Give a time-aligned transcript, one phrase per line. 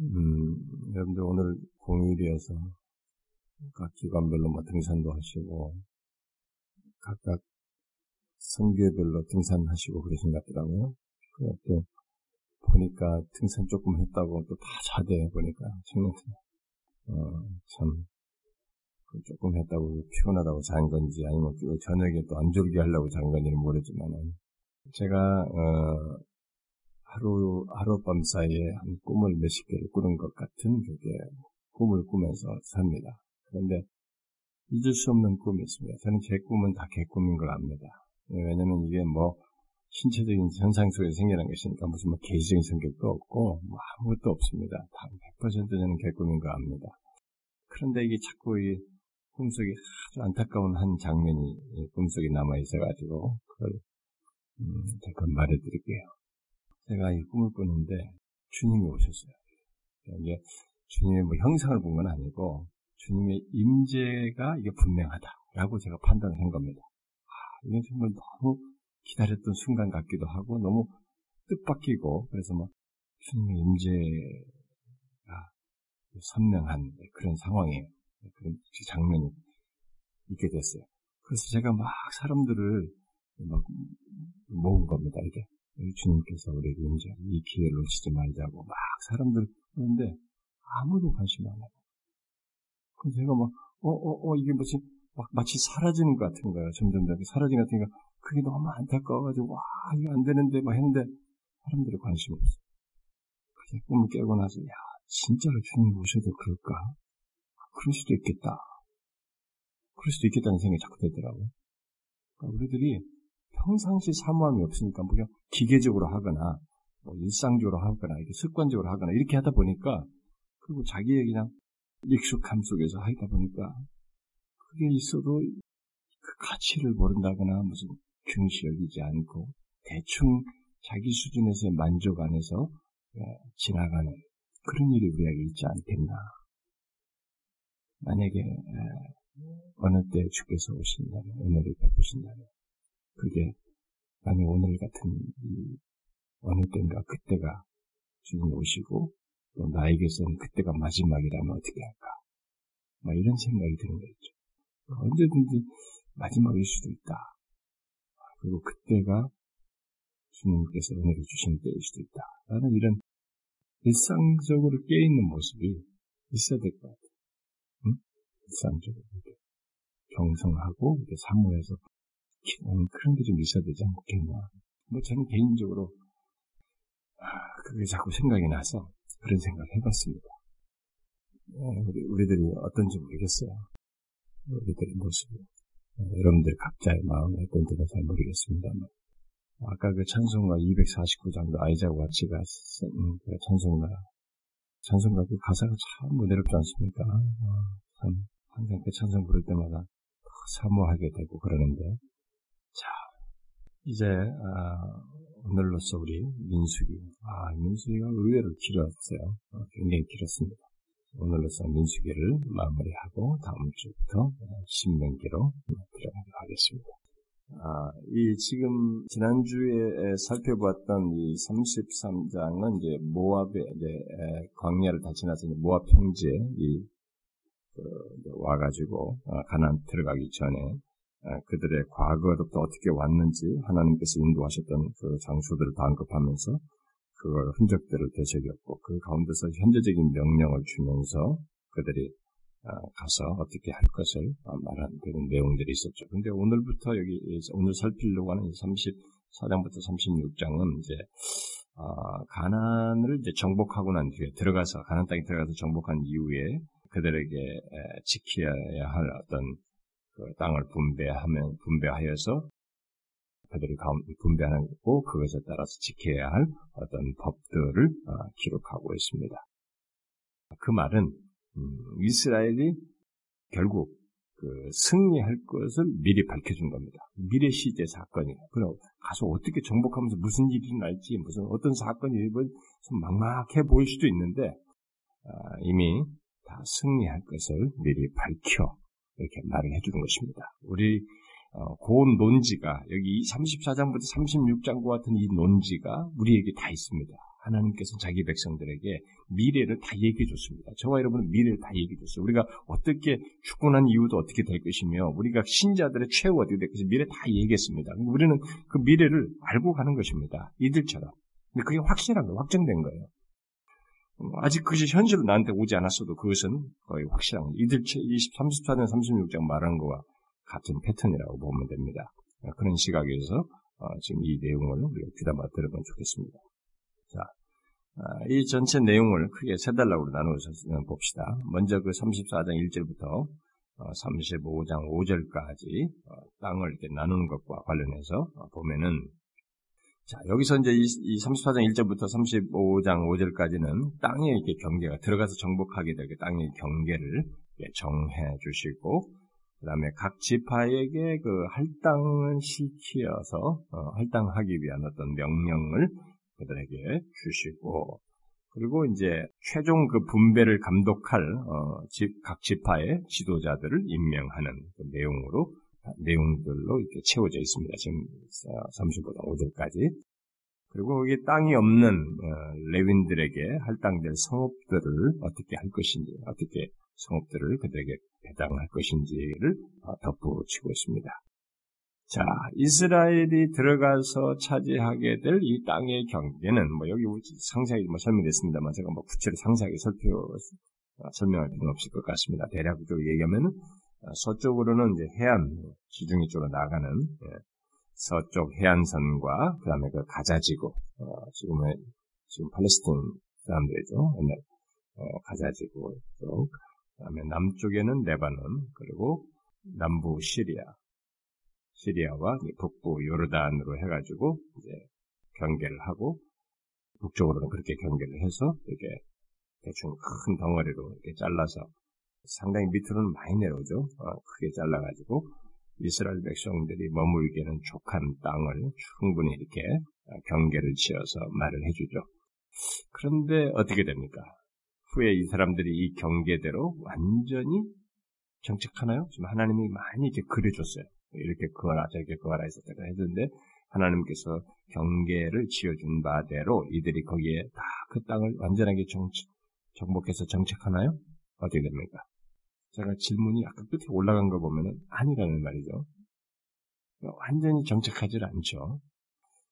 [0.00, 0.56] 음,
[0.94, 2.54] 여러분들 오늘 공휴일이어서
[3.74, 5.74] 각 기관별로 뭐 등산도 하시고
[7.00, 7.40] 각각
[8.38, 10.94] 선교별로 등산하시고 그러신 것 같더라고요.
[11.66, 11.84] 또
[12.62, 16.22] 보니까 등산 조금 했다고 또 다 자대 보니까 청년들
[17.08, 18.06] 어, 참
[19.26, 24.32] 조금 했다고 피곤하다고 잔 건지 아니면 그 저녁에 또 안 졸게 하려고 잔 건지는 모르지만은
[24.94, 26.18] 제가 어,
[27.14, 31.08] 하루 하룻밤 사이에 한 꿈을 몇십 개를 꾸는 것 같은 그게
[31.72, 33.18] 꿈을 꾸면서 삽니다.
[33.50, 33.82] 그런데
[34.70, 35.98] 잊을 수 없는 꿈이 있습니다.
[36.02, 37.84] 저는 제 꿈은 다 개꿈인 걸 압니다.
[38.28, 39.36] 왜냐면 이게 뭐
[39.90, 44.76] 신체적인 현상 속에서 생겨난 것이니까 무슨 뭐 개인적인 성격도 없고 뭐 아무것도 없습니다.
[44.92, 45.08] 다
[45.40, 46.88] 100% 저는 개꿈인 걸 압니다.
[47.68, 48.80] 그런데 이게 자꾸 이
[49.32, 49.68] 꿈속에
[50.08, 53.72] 아주 안타까운 한 장면이 꿈속에 남아 있어가지고 그걸
[54.60, 56.21] 음, 잠깐 말해드릴게요.
[56.88, 57.94] 제가 이 꿈을 꾸는데
[58.50, 59.32] 주님이 오셨어요.
[60.04, 60.42] 그러니까 이게
[60.88, 66.80] 주님의 뭐 형상을 본 건 아니고 주님의 임재가 이게 분명하다라고 제가 판단한 겁니다.
[67.26, 67.32] 아,
[67.66, 68.58] 이게 정말 너무
[69.04, 70.86] 기다렸던 순간 같기도 하고 너무
[71.48, 72.68] 뜻밖이고 그래서 뭐
[73.18, 74.42] 주님의 임재가
[76.34, 77.86] 선명한 그런 상황이에요.
[78.34, 78.56] 그런
[78.88, 79.30] 장면이
[80.30, 80.84] 있게 됐어요.
[81.22, 81.86] 그래서 제가 막
[82.20, 82.88] 사람들을
[83.48, 83.64] 막
[84.48, 85.18] 모은 겁니다.
[85.24, 85.44] 이게
[85.76, 88.76] 주님께서 우리에게 이제 이 기회를 놓치지 말자고 막
[89.08, 90.16] 사람들 그런데
[90.80, 91.68] 아무도 관심 안 해요.
[92.96, 93.50] 그래서 제가 막
[93.82, 94.78] 어 어, 어, 이게 뭐지
[95.14, 96.70] 막 마치 사라지는 것 같은 거예요.
[96.78, 97.86] 점점 더 사라지는 것 같으니까
[98.20, 99.60] 그게 너무 안타까워가지고 와
[99.98, 101.04] 이게 안 되는데 막 했는데
[101.66, 102.62] 사람들이 관심 없어.
[103.52, 104.74] 그래서 꿈을 깨고 나서 야
[105.06, 106.94] 진짜로 주님 오셔도 그럴까?
[107.74, 108.56] 그럴 수도 있겠다.
[109.98, 111.46] 그럴 수도 있겠다는 생각이 자꾸 들더라고요.
[112.38, 113.02] 그러니까 우리들이
[113.52, 116.58] 평상시 사모함이 없으니까 뭐 그냥 기계적으로 하거나
[117.04, 120.04] 뭐 일상적으로 하거나 이렇게 습관적으로 하거나 이렇게 하다 보니까
[120.60, 121.48] 그리고 자기의 그냥
[122.04, 123.74] 익숙함 속에서 하다 보니까
[124.58, 127.88] 그게 있어도 그 가치를 모른다거나 무슨
[128.24, 129.48] 중시 여기지 않고
[129.84, 130.42] 대충
[130.82, 132.68] 자기 수준에서의 만족 안에서
[133.18, 133.20] 예,
[133.56, 134.10] 지나가는
[134.64, 136.14] 그런 일이 우리에게 있지 않겠나.
[138.00, 139.44] 만약에 예,
[139.76, 142.46] 어느 때 주께서 오신다면, 오늘을 베푸신다면,
[143.14, 143.52] 그게
[144.24, 145.76] 만약 오늘 같은 이
[146.42, 147.64] 어느 때인가 그때가
[148.22, 149.12] 주님 오시고
[149.54, 152.06] 또 나에게서는 그때가 마지막이라면 어떻게 할까?
[153.00, 154.32] 막 이런 생각이 드는 거죠.
[154.88, 155.66] 언제든지
[156.14, 157.14] 마지막일 수도 있다.
[158.40, 159.28] 그리고 그때가
[160.30, 162.20] 주님께서 은혜를 주신 때일 수도 있다.
[162.48, 163.00] 라는 이런
[163.84, 165.82] 일상적으로 깨있는 모습이
[166.30, 167.12] 있어야 될 것 같아요.
[167.86, 167.94] 응?
[168.48, 169.34] 일상적으로 이렇게
[170.16, 171.76] 경성하고 이렇게 사모해서
[172.90, 174.48] 그런 게 좀 있어야 되지 않겠나.
[174.90, 175.90] 뭐 저는 개인적으로
[177.18, 177.26] 아,
[177.64, 180.26] 그게 자꾸 생각이 나서 그런 생각을 해봤습니다.
[181.54, 183.50] 우리, 우리들이 어떤지 모르겠어요.
[184.50, 185.38] 우리들의 모습이.
[186.00, 188.88] 여러분들 각자의 마음이 어떤지는 잘 모르겠습니다만.
[189.64, 192.90] 아까 그 찬송가 249장도 아이자고 같이 가쓴
[193.22, 193.86] 그 찬송가,
[194.82, 197.04] 찬송가 그 가사가 참 은혜롭지 않습니까?
[197.06, 199.84] 아, 참, 항상 그 찬송 부를 때마다
[200.58, 201.94] 사모하게 되고 그러는데,
[202.74, 202.88] 자,
[203.84, 205.02] 이제, 아,
[205.44, 209.36] 오늘로서 우리 민숙이, 아, 민숙이가 의외로 길었어요.
[209.52, 210.56] 어, 굉장히 길었습니다.
[211.18, 214.32] 오늘로서 민수기를 마무리하고 다음 주부터
[214.66, 216.88] 신명기로 들어가도록 하겠습니다.
[217.60, 223.86] 아, 이 지금 지난주에 살펴보았던 이 33장은 이제 모압의 이제
[224.56, 226.82] 광야를 다 지나서 모압 평지에 이
[227.74, 227.82] 그,
[228.32, 230.91] 와가지고 아, 가난 들어가기 전에 아,
[231.22, 236.58] 그들의 과거로부터 어떻게 왔는지 하나님께서 인도하셨던 그 장소들을 다 언급하면서
[237.22, 241.38] 그걸 흔적들을 되새겼고 그 가운데서 현재적인 명령을 주면서
[241.70, 242.10] 그들이
[242.64, 246.06] 아, 가서 어떻게 할 것을 말하는 그런 내용들이 있었죠.
[246.10, 247.18] 근데 오늘부터 여기
[247.52, 250.94] 오늘 살피려고 하는 34장부터 36장은 이제
[251.74, 256.60] 아, 가난을 이제 정복하고 난 뒤에 들어가서 가난 땅에 들어가서 정복한 이후에
[256.90, 257.60] 그들에게
[258.04, 259.56] 지켜야 할 어떤
[260.14, 262.48] 그 땅을 분배하면 분배하여서
[263.50, 263.76] 그들이
[264.20, 269.34] 분배하는 거고 그것에 따라서 지켜야 할 어떤 법들을 어, 기록하고 있습니다.
[270.58, 271.12] 그 말은
[271.56, 272.74] 음, 이스라엘이
[273.50, 273.94] 결국
[274.36, 276.98] 그 승리할 것을 미리 밝혀준 겁니다.
[277.14, 278.34] 미래 시제 사건이.
[278.50, 284.42] 그럼 가서 어떻게 정복하면서 무슨 일이 날지 무슨 어떤 사건이 좀 막막해 보일 수도 있는데
[285.24, 285.30] 아,
[285.60, 286.02] 이미
[286.44, 288.76] 다 승리할 것을 미리 밝혀
[289.22, 290.42] 이렇게 말을 해주는 것입니다.
[290.64, 291.00] 우리
[291.54, 297.12] 어, 고온 논지가 여기 34장부터 36장과 같은 이 논지가 우리에게 다 있습니다.
[297.42, 300.70] 하나님께서는 자기 백성들에게 미래를 다 얘기해 줬습니다.
[300.78, 302.22] 저와 여러분은 미래를 다 얘기해 줬어요.
[302.24, 307.04] 우리가 어떻게 죽고 난 이후도 어떻게 될 것이며, 우리가 신자들의 최후 어떻게 될 것인지 미래
[307.04, 307.92] 다 얘기했습니다.
[307.98, 310.52] 우리는 그 미래를 알고 가는 것입니다.
[310.58, 311.10] 이들처럼.
[311.52, 312.38] 근데 그게 확실한 거예요.
[312.38, 313.06] 확정된 거예요.
[314.42, 317.52] 아직 그것이 현실로 나한테 오지 않았어도 그것은 거의 확실한.
[317.56, 320.00] 이들 20, 34년 36장 말한 거와
[320.46, 322.04] 같은 패턴이라고 보면 됩니다.
[322.56, 323.44] 그런 시각에서
[323.78, 326.38] 어, 지금 이 내용을 우리가 귀담아 들어보면 좋겠습니다.
[327.08, 327.18] 자,
[327.98, 330.50] 아, 이 전체 내용을 크게 세 달락으로 나누어서
[330.86, 331.24] 봅시다.
[331.50, 333.26] 먼저 그 34장 1절부터
[333.78, 339.08] 35장 어, 5절까지 어, 땅을 이렇게 나누는 것과 관련해서 보면은
[340.06, 346.50] 자, 여기서 이제 이 34장 1절부터 35장 5절까지는 땅에 이렇게 경계가 들어가서 정복하게 되게 땅의
[346.58, 347.24] 경계를
[347.74, 349.08] 정해 주시고
[349.60, 355.88] 그 다음에 각 지파에게 그 할당을 시키어서 어, 할당하기 위한 어떤 명령을
[356.36, 358.00] 그들에게 주시고
[358.54, 359.06] 그리고 이제
[359.52, 365.54] 최종 그 분배를 감독할 어, 집, 각 지파의 지도자들을 임명하는 그 내용으로
[365.98, 367.74] 내용들로 이렇게 채워져 있습니다.
[367.78, 368.06] 지금
[368.78, 369.94] 35장 5절까지.
[370.70, 378.66] 그리고 거기 땅이 없는 어, 레윈들에게 할당될 성읍들을 어떻게 할 것인지, 어떻게 성읍들을 그들에게 배당할
[378.68, 379.56] 것인지를
[380.02, 381.10] 덧붙이고 있습니다.
[382.08, 382.22] 자,
[382.56, 387.04] 이스라엘이 들어가서 차지하게 될 이 땅의 경계는 뭐 여기
[387.38, 390.28] 상세하게 뭐 설명됐습니다만 제가 뭐 구체로 상세하게 살펴
[391.14, 392.46] 설명할 필요는 없을 것 같습니다.
[392.52, 393.52] 대략적으로 얘기하면
[394.14, 395.50] 서쪽으로는 이제 해안
[395.88, 397.38] 지중해 쪽으로 나가는 예,
[397.94, 401.76] 서쪽 해안선과 그 다음에 그 가자지구 어, 지금의
[402.28, 402.92] 지금 팔레스틴
[403.46, 403.94] 사람들이죠.
[404.18, 404.36] 옛날
[404.96, 406.48] 어, 가자지구 쪽
[406.96, 409.24] 그 다음에 남쪽에는 레바논, 그리고
[409.76, 410.62] 남부 시리아,
[411.74, 414.70] 시리아와 북부 요르단으로 해가지고 이제
[415.38, 416.18] 경계를 하고
[417.00, 419.02] 북쪽으로는 그렇게 경계를 해서 이렇게
[419.62, 421.66] 대충 큰 덩어리로 이렇게 잘라서
[422.24, 423.80] 상당히 밑으로는 많이 내려오죠.
[423.80, 425.26] 어, 크게 잘라가지고
[425.80, 429.62] 이스라엘 백성들이 머물기에는 족한 땅을 충분히 이렇게
[430.26, 432.00] 경계를 지어서 말을 해주죠.
[432.92, 434.20] 그런데 어떻게 됩니까?
[434.94, 437.64] 후에 이 사람들이 이 경계대로 완전히
[438.42, 439.08] 정착하나요?
[439.10, 440.84] 지금 하나님이 많이 이렇게 그려줬어요.
[441.14, 443.28] 이렇게 그거라 저렇게 해서 제가 했는데
[443.70, 444.42] 하나님께서
[444.72, 449.10] 경계를 지어준 바대로 이들이 거기에 다 그 땅을 완전하게 정,
[449.74, 450.96] 정복해서 정착하나요?
[451.36, 451.98] 어떻게 됩니까?
[452.72, 455.84] 제가 질문이 아까 끝에 올라간 거 보면은 아니라는 말이죠.
[457.02, 458.80] 완전히 정착하지 않죠.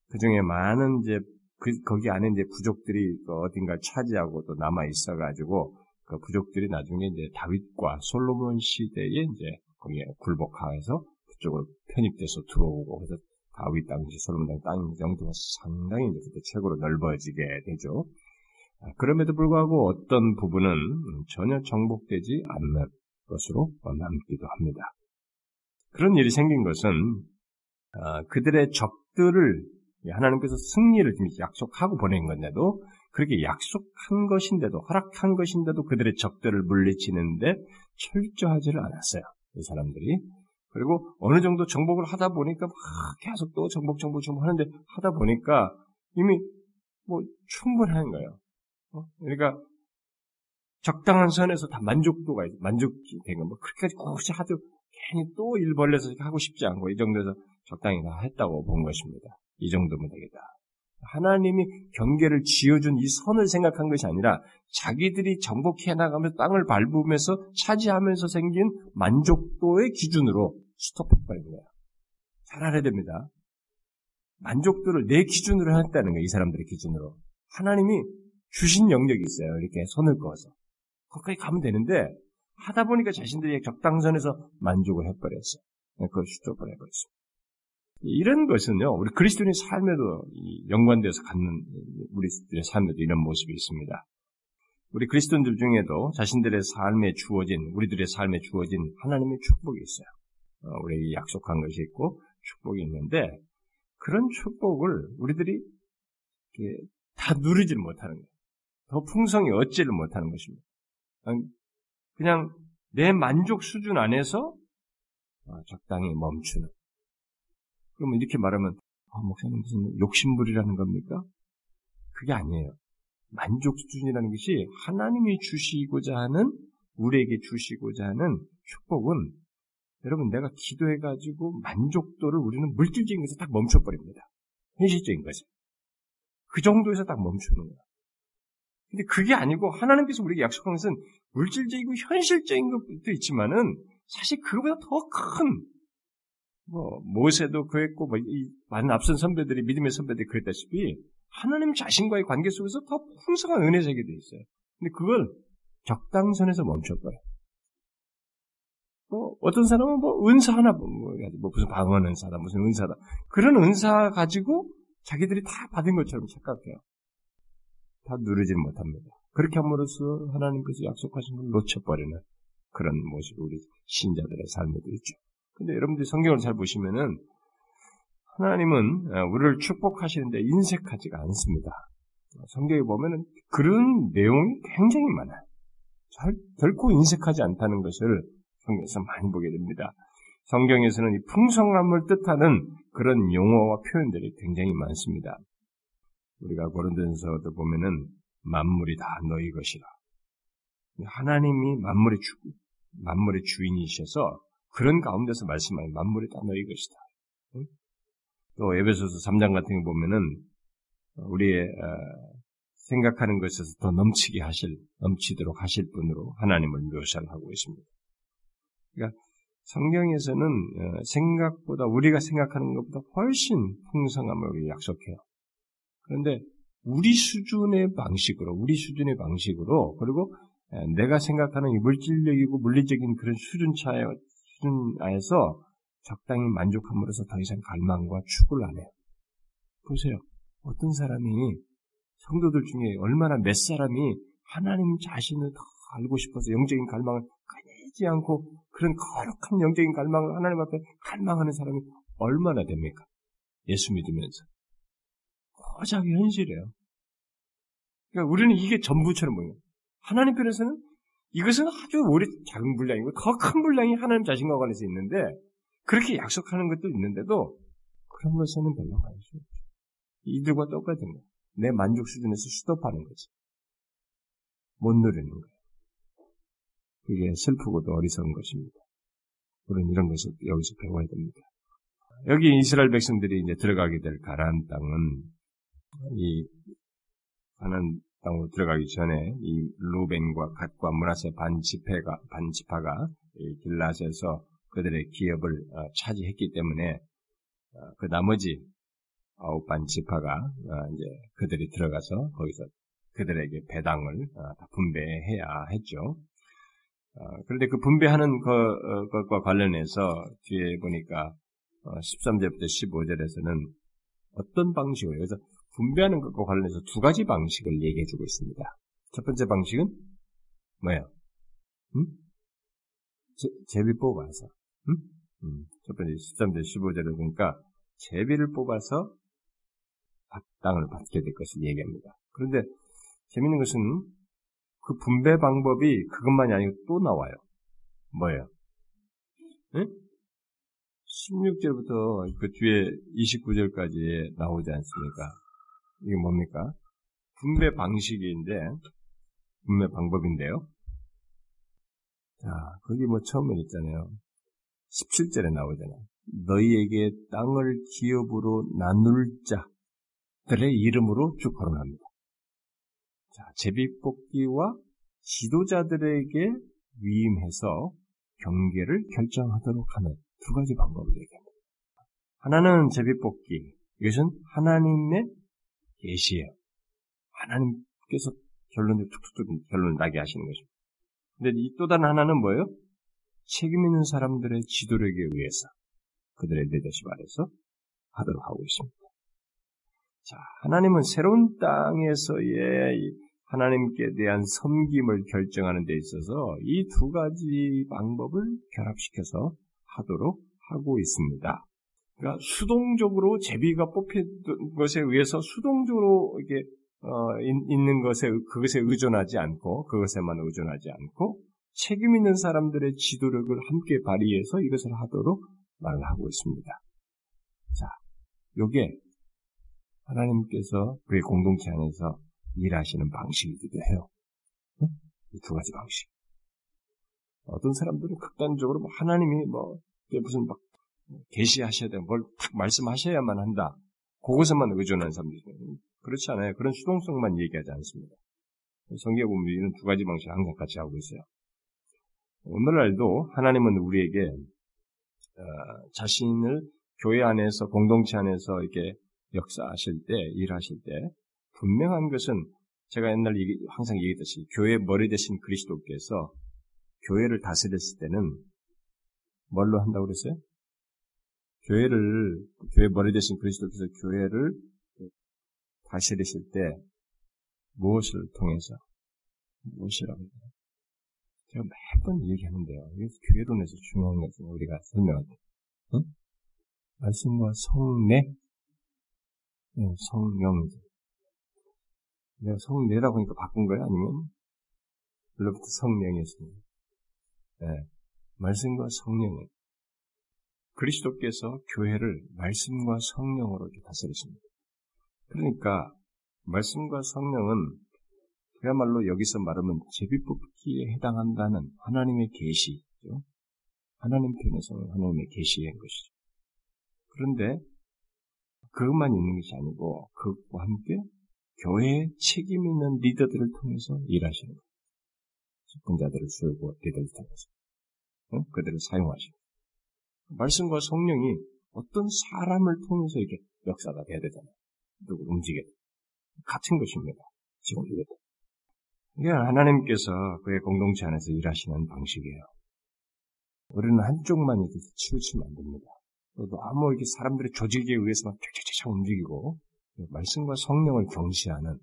[0.08, 1.18] 그 중에 많은 이제
[1.58, 5.76] 그, 거기 안에 이제 부족들이 그 어딘가 차지하고 또 남아 있어가지고
[6.06, 9.44] 그 부족들이 나중에 이제 다윗과 솔로몬 시대에 이제
[9.78, 13.22] 거기에 굴복하여서 그쪽으로 편입돼서 들어오고 그래서
[13.56, 15.30] 다윗 땅지 솔로몬 땅 정도가
[15.60, 18.06] 상당히 이제 그때 최고로 넓어지게 되죠.
[18.80, 20.74] 아, 그럼에도 불구하고 어떤 부분은
[21.28, 22.88] 전혀 정복되지 않는
[23.30, 24.82] 것으로 남기도 합니다.
[25.92, 26.90] 그런 일이 생긴 것은
[27.92, 29.64] 아, 그들의 적들을
[30.08, 32.82] 하나님께서 승리를 약속하고 보낸 건데도
[33.12, 37.54] 그렇게 약속한 것인데도 허락한 것인데도 그들의 적들을 물리치는데
[37.96, 39.22] 철저하지를 않았어요.
[39.56, 40.20] 이 사람들이.
[40.70, 42.74] 그리고 어느 정도 정복을 하다 보니까 막
[43.20, 45.74] 계속 또 정복 정복 정복 하는데 하다 보니까
[46.14, 46.38] 이미
[47.06, 48.38] 뭐 충분한 거예요.
[48.92, 49.02] 어?
[49.18, 49.58] 그러니까
[50.82, 53.44] 적당한 선에서 다 만족도가 만족이 된 거.
[53.44, 54.56] 뭐 그렇게까지 굳이 하도
[54.92, 57.34] 괜히 또 일벌레서 하고 싶지 않고 이 정도에서
[57.64, 59.28] 적당히 다 했다고 본 것입니다.
[59.58, 60.38] 이 정도면 되겠다.
[61.02, 64.42] 하나님이 경계를 지어준 이 선을 생각한 것이 아니라
[64.74, 71.62] 자기들이 정복해 나가면서 땅을 밟으면서 차지하면서 생긴 만족도의 기준으로 스톱해버린 거야.
[72.44, 73.28] 잘 알아야 됩니다.
[74.40, 76.22] 만족도를 내 기준으로 했다는 거예요.
[76.22, 77.16] 이 사람들의 기준으로.
[77.56, 78.02] 하나님이
[78.50, 79.58] 주신 영역이 있어요.
[79.58, 80.50] 이렇게 손을 그어서.
[81.10, 82.08] 거기까지 가면 되는데
[82.56, 85.62] 하다 보니까 자신들이 적당선에서 만족을 해버렸어요.
[85.98, 87.20] 그걸 스톱을 해버렸습니다.
[88.02, 90.24] 이런 것은요, 우리 그리스도인의 삶에도
[90.68, 91.64] 연관되어서 갖는
[92.12, 94.06] 우리들의 삶에도 이런 모습이 있습니다.
[94.92, 100.06] 우리 그리스도인들 중에도 자신들의 삶에 주어진, 우리들의 삶에 주어진 하나님의 축복이 있어요.
[100.62, 103.38] 어, 우리에게 약속한 것이 있고 축복이 있는데
[103.98, 105.60] 그런 축복을 우리들이
[107.16, 108.26] 다 누리질 못하는 거예요.
[108.88, 110.64] 더 풍성히 얻지를 못하는 것입니다.
[112.14, 112.50] 그냥
[112.92, 114.54] 내 만족 수준 안에서
[115.46, 116.68] 어, 적당히 멈추는
[117.94, 118.78] 그러면 이렇게 말하면
[119.10, 121.22] 아, 목사님 무슨 욕심부리라는 겁니까?
[122.12, 122.72] 그게 아니에요.
[123.30, 126.52] 만족 수준이라는 것이 하나님이 주시고자 하는
[126.96, 129.32] 우리에게 주시고자 하는 축복은
[130.04, 134.20] 여러분 내가 기도해가지고 만족도를 우리는 물질적인 것에 딱 멈춰버립니다.
[134.76, 135.40] 현실적인 것에.
[136.48, 137.78] 그 정도에서 딱 멈추는 거야.
[138.90, 140.96] 근데 그게 아니고 하나님께서 우리에게 약속한 것은
[141.32, 145.64] 물질적이고 현실적인 것도 있지만은 사실 그거보다 더 큰,
[146.66, 152.80] 뭐, 모세도 그랬고, 뭐, 이 많은 앞선 선배들이, 믿음의 선배들이 그랬다시피, 하나님 자신과의 관계 속에서
[152.88, 154.40] 더 풍성한 은혜 세계 돼 있어요.
[154.78, 155.32] 근데 그걸
[155.84, 157.18] 적당선에서 멈췄어요.
[159.08, 162.94] 뭐, 어떤 사람은 뭐, 은사 하나, 뭐, 뭐 무슨 방언 은사다, 무슨 은사다.
[163.28, 164.68] 그런 은사 가지고
[165.04, 166.76] 자기들이 다 받은 것처럼 착각해요.
[168.10, 169.06] 다 누르지 못합니다.
[169.32, 172.18] 그렇게 함으로써 하나님께서 약속하신 걸 놓쳐버리는
[172.72, 175.14] 그런 모습이 우리 신자들의 삶에도 있죠.
[175.54, 177.18] 근데 여러분들이 성경을 잘 보시면은
[178.38, 181.70] 하나님은 어, 우리를 축복하시는데 인색하지가 않습니다.
[182.48, 185.40] 성경에 보면은 그런 내용이 굉장히 많아요.
[186.10, 188.22] 절, 결코 인색하지 않다는 것을
[188.58, 189.92] 성경에서 많이 보게 됩니다.
[190.44, 195.38] 성경에서는 이 풍성함을 뜻하는 그런 용어와 표현들이 굉장히 많습니다.
[196.40, 198.06] 우리가 고린도전서도 보면은
[198.42, 199.84] 만물이 다 너희 것이라.
[201.04, 202.36] 하나님이 만물의 주,
[203.02, 204.40] 만물의 주인이셔서
[204.72, 206.96] 그런 가운데서 말씀하는 만물이 다 너희 것이다.
[208.56, 210.44] 또 에베소서 3장 같은 거 보면은
[211.16, 212.40] 우리의 어,
[212.76, 217.82] 생각하는 것에서 더 넘치게 하실, 넘치도록 하실 분으로 하나님을 묘사를 하고 있습니다.
[218.94, 219.18] 그러니까
[219.64, 225.16] 성경에서는 어, 생각보다 우리가 생각하는 것보다 훨씬 풍성함을 약속해요.
[226.10, 226.42] 그런데
[226.82, 230.34] 우리 수준의 방식으로, 우리 수준의 방식으로, 그리고
[230.96, 235.62] 내가 생각하는 물질적이고 물리적인 그런 수준 차에, 수준 하에서
[236.02, 238.90] 적당히 만족함으로써 더 이상 갈망과 추구를 안 해요.
[239.86, 240.18] 보세요.
[240.62, 241.54] 어떤 사람이,
[242.16, 245.60] 성도들 중에 얼마나 몇 사람이 하나님 자신을 더
[245.94, 251.78] 알고 싶어서 영적인 갈망을 가리지 않고 그런 거룩한 영적인 갈망을 하나님 앞에 갈망하는 사람이
[252.16, 253.04] 얼마나 됩니까?
[253.68, 254.49] 예수 믿으면서.
[255.80, 256.66] 고작 현실이에요.
[258.12, 259.54] 그러니까 우리는 이게 전부처럼 보여요.
[260.00, 260.76] 하나님 편에서는
[261.32, 265.16] 이것은 아주 오래 작은 분량이고 더 큰 분량이 하나님 자신과 관해서 있는데
[265.84, 267.58] 그렇게 약속하는 것도 있는데도
[268.08, 269.64] 그런 것에는 별로 관심이 없죠.
[270.24, 271.24] 이들과 똑같은 거예요.
[271.54, 273.28] 내 만족 수준에서 수도하는 거지.
[274.78, 275.44] 못 누리는 거예요.
[277.06, 278.76] 그게 슬프고도 어리석은 것입니다.
[279.66, 281.40] 우리는 이런 것을 여기서 배워야 됩니다.
[282.26, 285.22] 여기 이스라엘 백성들이 이제 들어가게 될 가나안 땅은
[286.12, 286.46] 이
[287.58, 293.08] 가나안 땅으로 들어가기 전에 이 루벤과 갓과 문하세 반지파가 반지파가
[293.62, 298.62] 길라스에서 그들의 기업을 어, 차지했기 때문에 어, 그 나머지
[299.36, 301.04] 아홉 반지파가 어, 이제
[301.34, 302.64] 그들이 들어가서 거기서
[303.12, 306.16] 그들에게 배당을 다 분배해야 했죠.
[307.46, 310.00] 그런데 그 분배하는 것과 관련해서
[310.44, 311.34] 뒤에 보니까
[311.84, 313.72] 13절부터 15절에서는
[314.34, 315.36] 어떤 방식으로 그래서
[315.74, 318.62] 분배하는 것과 관련해서 두 가지 방식을 얘기해 주고 있습니다.
[319.12, 319.88] 첫 번째 방식은
[320.82, 321.10] 뭐예요?
[321.96, 322.06] 음?
[323.68, 324.46] 제, 비 뽑아서
[324.88, 324.96] 음?
[325.44, 325.64] 음.
[325.86, 327.60] 첫 번째 13절 15절에 보니까
[327.96, 329.14] 제비를 뽑아서
[330.62, 332.10] 땅을 받게 될 것을 얘기합니다.
[332.32, 332.62] 그런데
[333.28, 333.80] 재밌는 것은
[334.82, 337.32] 그 분배 방법이 그것만이 아니고 또 나와요.
[338.18, 338.48] 뭐예요?
[339.74, 339.86] 네?
[341.06, 345.32] 16절부터 그 뒤에 29절까지 나오지 않습니까?
[346.02, 346.72] 이게 뭡니까?
[347.40, 348.52] 분배 방식인데,
[349.66, 350.66] 분배 방법인데요.
[352.42, 352.48] 자,
[352.84, 354.10] 거기 뭐 처음에 있잖아요.
[354.90, 356.00] 17절에 나오잖아요.
[356.46, 359.30] 너희에게 땅을 기업으로 나눌
[360.48, 362.02] 자들의 이름으로 쭉 거론합니다.
[363.32, 364.76] 자, 제비뽑기와
[365.22, 366.52] 지도자들에게
[367.02, 367.92] 위임해서
[368.38, 371.50] 경계를 결정하도록 하는 두 가지 방법을 얘기합니다.
[372.38, 373.74] 하나는 제비뽑기.
[374.00, 375.28] 이것은 하나님의
[376.00, 376.46] 계시예요.
[377.32, 378.32] 하나님께서
[378.72, 380.70] 결론을 툭툭툭 결론을 나게 하시는 것입니다.
[381.38, 382.66] 근데 이 또 다른 하나는 뭐예요?
[383.46, 385.68] 책임 있는 사람들의 지도력에 의해서
[386.36, 387.48] 그들의 리더십 아래서
[388.12, 388.96] 하도록 하고 있습니다.
[390.22, 393.12] 자, 하나님은 새로운 땅에서의
[393.46, 398.42] 하나님께 대한 섬김을 결정하는 데 있어서 이 두 가지 방법을
[398.76, 399.54] 결합시켜서
[399.96, 401.64] 하도록 하고 있습니다.
[402.20, 404.42] 그러니까 수동적으로 제비가 뽑힌
[404.76, 406.62] 것에 의해서 수동적으로 이게
[407.02, 411.40] 어, 있는 것에 그것에 의존하지 않고 그것에만 의존하지 않고
[411.72, 415.42] 책임 있는 사람들의 지도력을 함께 발휘해서 이것을 하도록
[415.78, 416.70] 말을 하고 있습니다.
[417.78, 417.86] 자,
[418.58, 418.98] 요게
[420.04, 422.18] 하나님께서 그의 공동체 안에서
[422.56, 424.08] 일하시는 방식이기도 해요.
[425.32, 426.06] 이두 가지 방식.
[427.44, 429.78] 어떤 사람들은 극단적으로 뭐 하나님이 뭐
[430.20, 430.58] 무슨 막
[431.32, 431.98] 계시하셔야 돼.
[431.98, 433.76] 뭘탁 말씀하셔야만 한다.
[434.22, 435.42] 그것에만 의존하는 사람들이
[436.02, 436.54] 그렇지 않아요.
[436.54, 438.14] 그런 수동성만 얘기하지 않습니다.
[438.98, 441.20] 성경에 보면 이런 두 가지 방식을 항상 같이 하고 있어요.
[442.44, 445.42] 오늘날도 하나님은 우리에게 어,
[445.94, 446.62] 자신을
[447.02, 448.94] 교회 안에서 공동체 안에서 이렇게
[449.34, 450.92] 역사하실 때 일하실 때
[451.58, 452.34] 분명한 것은
[452.88, 456.32] 제가 옛날 얘기, 항상 얘기했듯이 교회 머리 대신 그리스도께서
[457.06, 458.36] 교회를 다스렸을 때는
[459.48, 460.36] 뭘로 한다고 그랬어요?
[461.70, 464.52] 교회를 교회 머리 대신 그리스도께서 교회를
[465.84, 466.58] 다스리실 때
[467.74, 468.74] 무엇을 통해서
[469.62, 470.20] 무엇이라고?
[471.52, 472.90] 제가 매번 얘기하는데요.
[472.94, 475.36] 이게 교회론에서 중요한 것은 우리가 설명할 때,
[475.94, 476.02] 응?
[476.98, 477.52] 말씀과
[479.76, 480.76] 네, 성령이죠.
[482.38, 483.84] 내가 성내라고 하니까 바꾼 거야?
[483.84, 484.28] 아니면
[485.38, 486.60] 원래부터 성령이었습니다.
[487.60, 487.66] 네,
[488.38, 489.46] 말씀과 성령이
[490.80, 494.40] 그리스도께서 교회를 말씀과 성령으로 다스리십니다.
[495.28, 495.94] 그러니까
[496.44, 497.76] 말씀과 성령은
[498.60, 503.22] 그야말로 여기서 말하면 제비뽑기에 해당한다는 하나님의 계시죠.
[503.98, 506.12] 하나님 편에서 하나님의 계시인 것이죠.
[507.08, 507.60] 그런데
[508.70, 510.96] 그것만 있는 것이 아니고 그것과 함께
[511.62, 514.70] 교회에 책임 있는 리더들을 통해서 일하시는 거예요.
[515.66, 517.48] 직분자들을 쓰고 리더를 통해서
[518.32, 518.44] 응?
[518.52, 519.39] 그들을 사용하시고
[520.36, 521.38] 말씀과 성령이
[521.72, 524.52] 어떤 사람을 통해서 이렇게 역사가 돼야 되잖아요.
[525.06, 525.70] 누구 움직여야 돼.
[526.44, 527.18] 같은 것입니다.
[527.60, 528.18] 지금 이것도.
[529.18, 532.42] 이게 하나님께서 그의 공동체 안에서 일하시는 방식이에요.
[533.68, 535.86] 우리는 한쪽만 이렇게 치우치면 안 됩니다.
[536.36, 539.58] 또 너무 이렇게 사람들의 조직에 의해서 막 쫙쫙쫙 움직이고
[540.08, 541.78] 말씀과 성령을 경시하는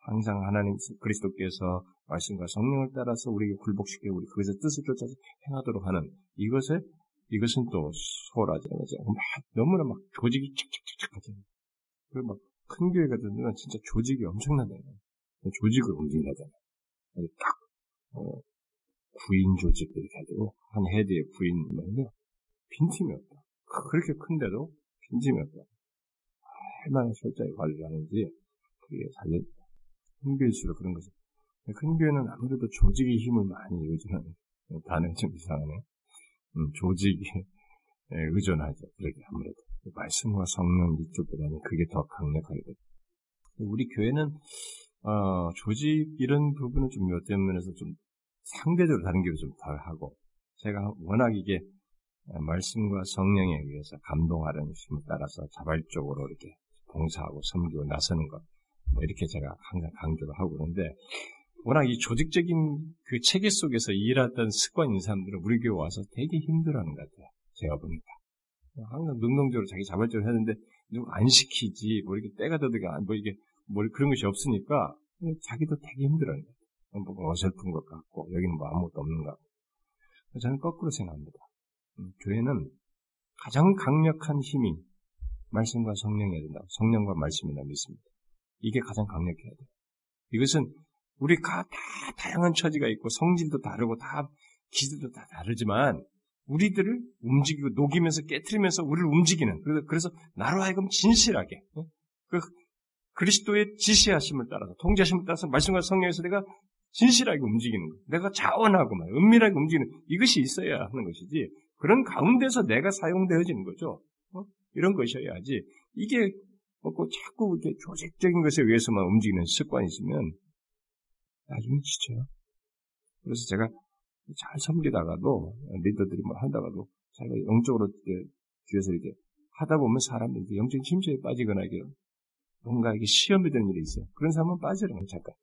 [0.00, 5.12] 항상 하나님 그리스도께서 말씀과 성령을 따라서 우리에게 굴복시켜 우리 그것의 뜻을 쫓아서
[5.48, 6.80] 행하도록 하는 이것에
[7.30, 7.90] 이것은 또
[9.00, 9.04] 않아요.
[9.06, 9.16] 막
[9.54, 11.42] 너무나 막 조직이 착착착착 하잖아요.
[12.10, 14.94] 그리고 막 큰 교회 같은 데는 진짜 조직이 엄청나잖아요.
[15.42, 16.52] 조직을 움직이잖아요.
[17.40, 17.56] 딱
[18.12, 18.40] 어,
[19.12, 22.12] 구인 조직 이렇게 가지고 한 헤드에 구인 말이요
[22.68, 23.42] 빈틈이 없다.
[23.64, 24.70] 그렇게 큰데도
[25.08, 25.56] 빈틈이 없다.
[26.86, 28.30] 얼마나 철저히 관리를 하는지
[28.80, 29.64] 그게 살려진다.
[30.20, 31.10] 큰 교회일수록 그런 거죠.
[31.74, 34.34] 큰 교회는 아무래도 조직의 힘을 많이 의존하는
[34.86, 35.80] 단어가 좀 이상하네.
[36.56, 37.22] 음, 조직에
[38.10, 38.86] 의존하죠.
[38.96, 39.56] 그렇게 아무래도.
[39.94, 42.82] 말씀과 성령 이쪽보다는 그게 더 강력하게 됩니다.
[43.58, 44.30] 우리 교회는,
[45.02, 47.94] 어, 조직 이런 부분은 좀 어떤 면에서 좀
[48.42, 50.14] 상대적으로 다른 교회 좀 덜하고,
[50.56, 51.60] 제가 워낙 이게
[52.26, 56.54] 말씀과 성령에 의해서 감동하는 힘을 따라서 자발적으로 이렇게
[56.92, 58.42] 봉사하고 섬기고 나서는 것,
[58.92, 60.94] 뭐 이렇게 제가 항상 강조를 하고 그러는데,
[61.68, 66.94] 워낙 이 조직적인 그 체계 속에서 일하던 습관 있는 사람들은 우리 교회 와서 되게 힘들어하는
[66.94, 67.28] 것 같아요.
[67.60, 68.06] 제가 보니까.
[68.88, 70.54] 항상 능동적으로 자기 자발적으로 했는데
[70.88, 74.96] 누구 안 시키지 뭐 이렇게 때가 더드가 뭐 이게 뭐 그런 것이 없으니까
[75.42, 76.40] 자기도 되게 힘들어요.
[77.04, 81.36] 뭐 어설픈 것 같고 여기는 뭐 아무것도 없는 것 같고 저는 거꾸로 생각합니다.
[81.98, 82.70] 음, 교회는
[83.44, 84.72] 가장 강력한 힘이
[85.50, 86.60] 말씀과 성령이어야 된다.
[86.66, 88.04] 성령과 말씀이라 믿습니다.
[88.60, 89.68] 이게 가장 강력해야 돼요.
[90.32, 90.72] 이것은
[91.18, 91.78] 우리가 다
[92.16, 94.28] 다양한 처지가 있고 성질도 다르고 다
[94.70, 96.02] 기질도 다 다르지만
[96.46, 101.84] 우리들을 움직이고 녹이면서 깨트리면서 우리를 움직이는 그래서 나로 하여금 진실하게 어?
[102.28, 102.40] 그
[103.14, 106.42] 그리스도의 지시하심을 따라서 통제하심을 따라서 말씀과 성령에서 내가
[106.92, 112.90] 진실하게 움직이는 것, 내가 자원하고 말 은밀하게 움직이는 이것이 있어야 하는 것이지 그런 가운데서 내가
[112.90, 114.02] 사용되어지는 거죠.
[114.32, 114.44] 어?
[114.74, 115.62] 이런 것이어야지
[115.94, 116.32] 이게
[116.80, 116.92] 뭐
[117.24, 120.32] 자꾸 이렇게 조직적인 것에 의해서만 움직이는 습관이 있으면
[121.48, 122.24] 나중에 지쳐요.
[123.22, 123.68] 그래서 제가
[124.36, 128.28] 잘 섬기다가도 리더들이 뭐 한다가도 자기가 영적으로 이렇게
[128.66, 129.12] 뒤에서 이렇게
[129.58, 131.80] 하다 보면 사람들이 영적인 침체에 빠지거나 이게
[132.62, 134.04] 뭔가 이게 시험이 되는 일이 있어요.
[134.14, 135.34] 그런 사람은 빠지라고 잠깐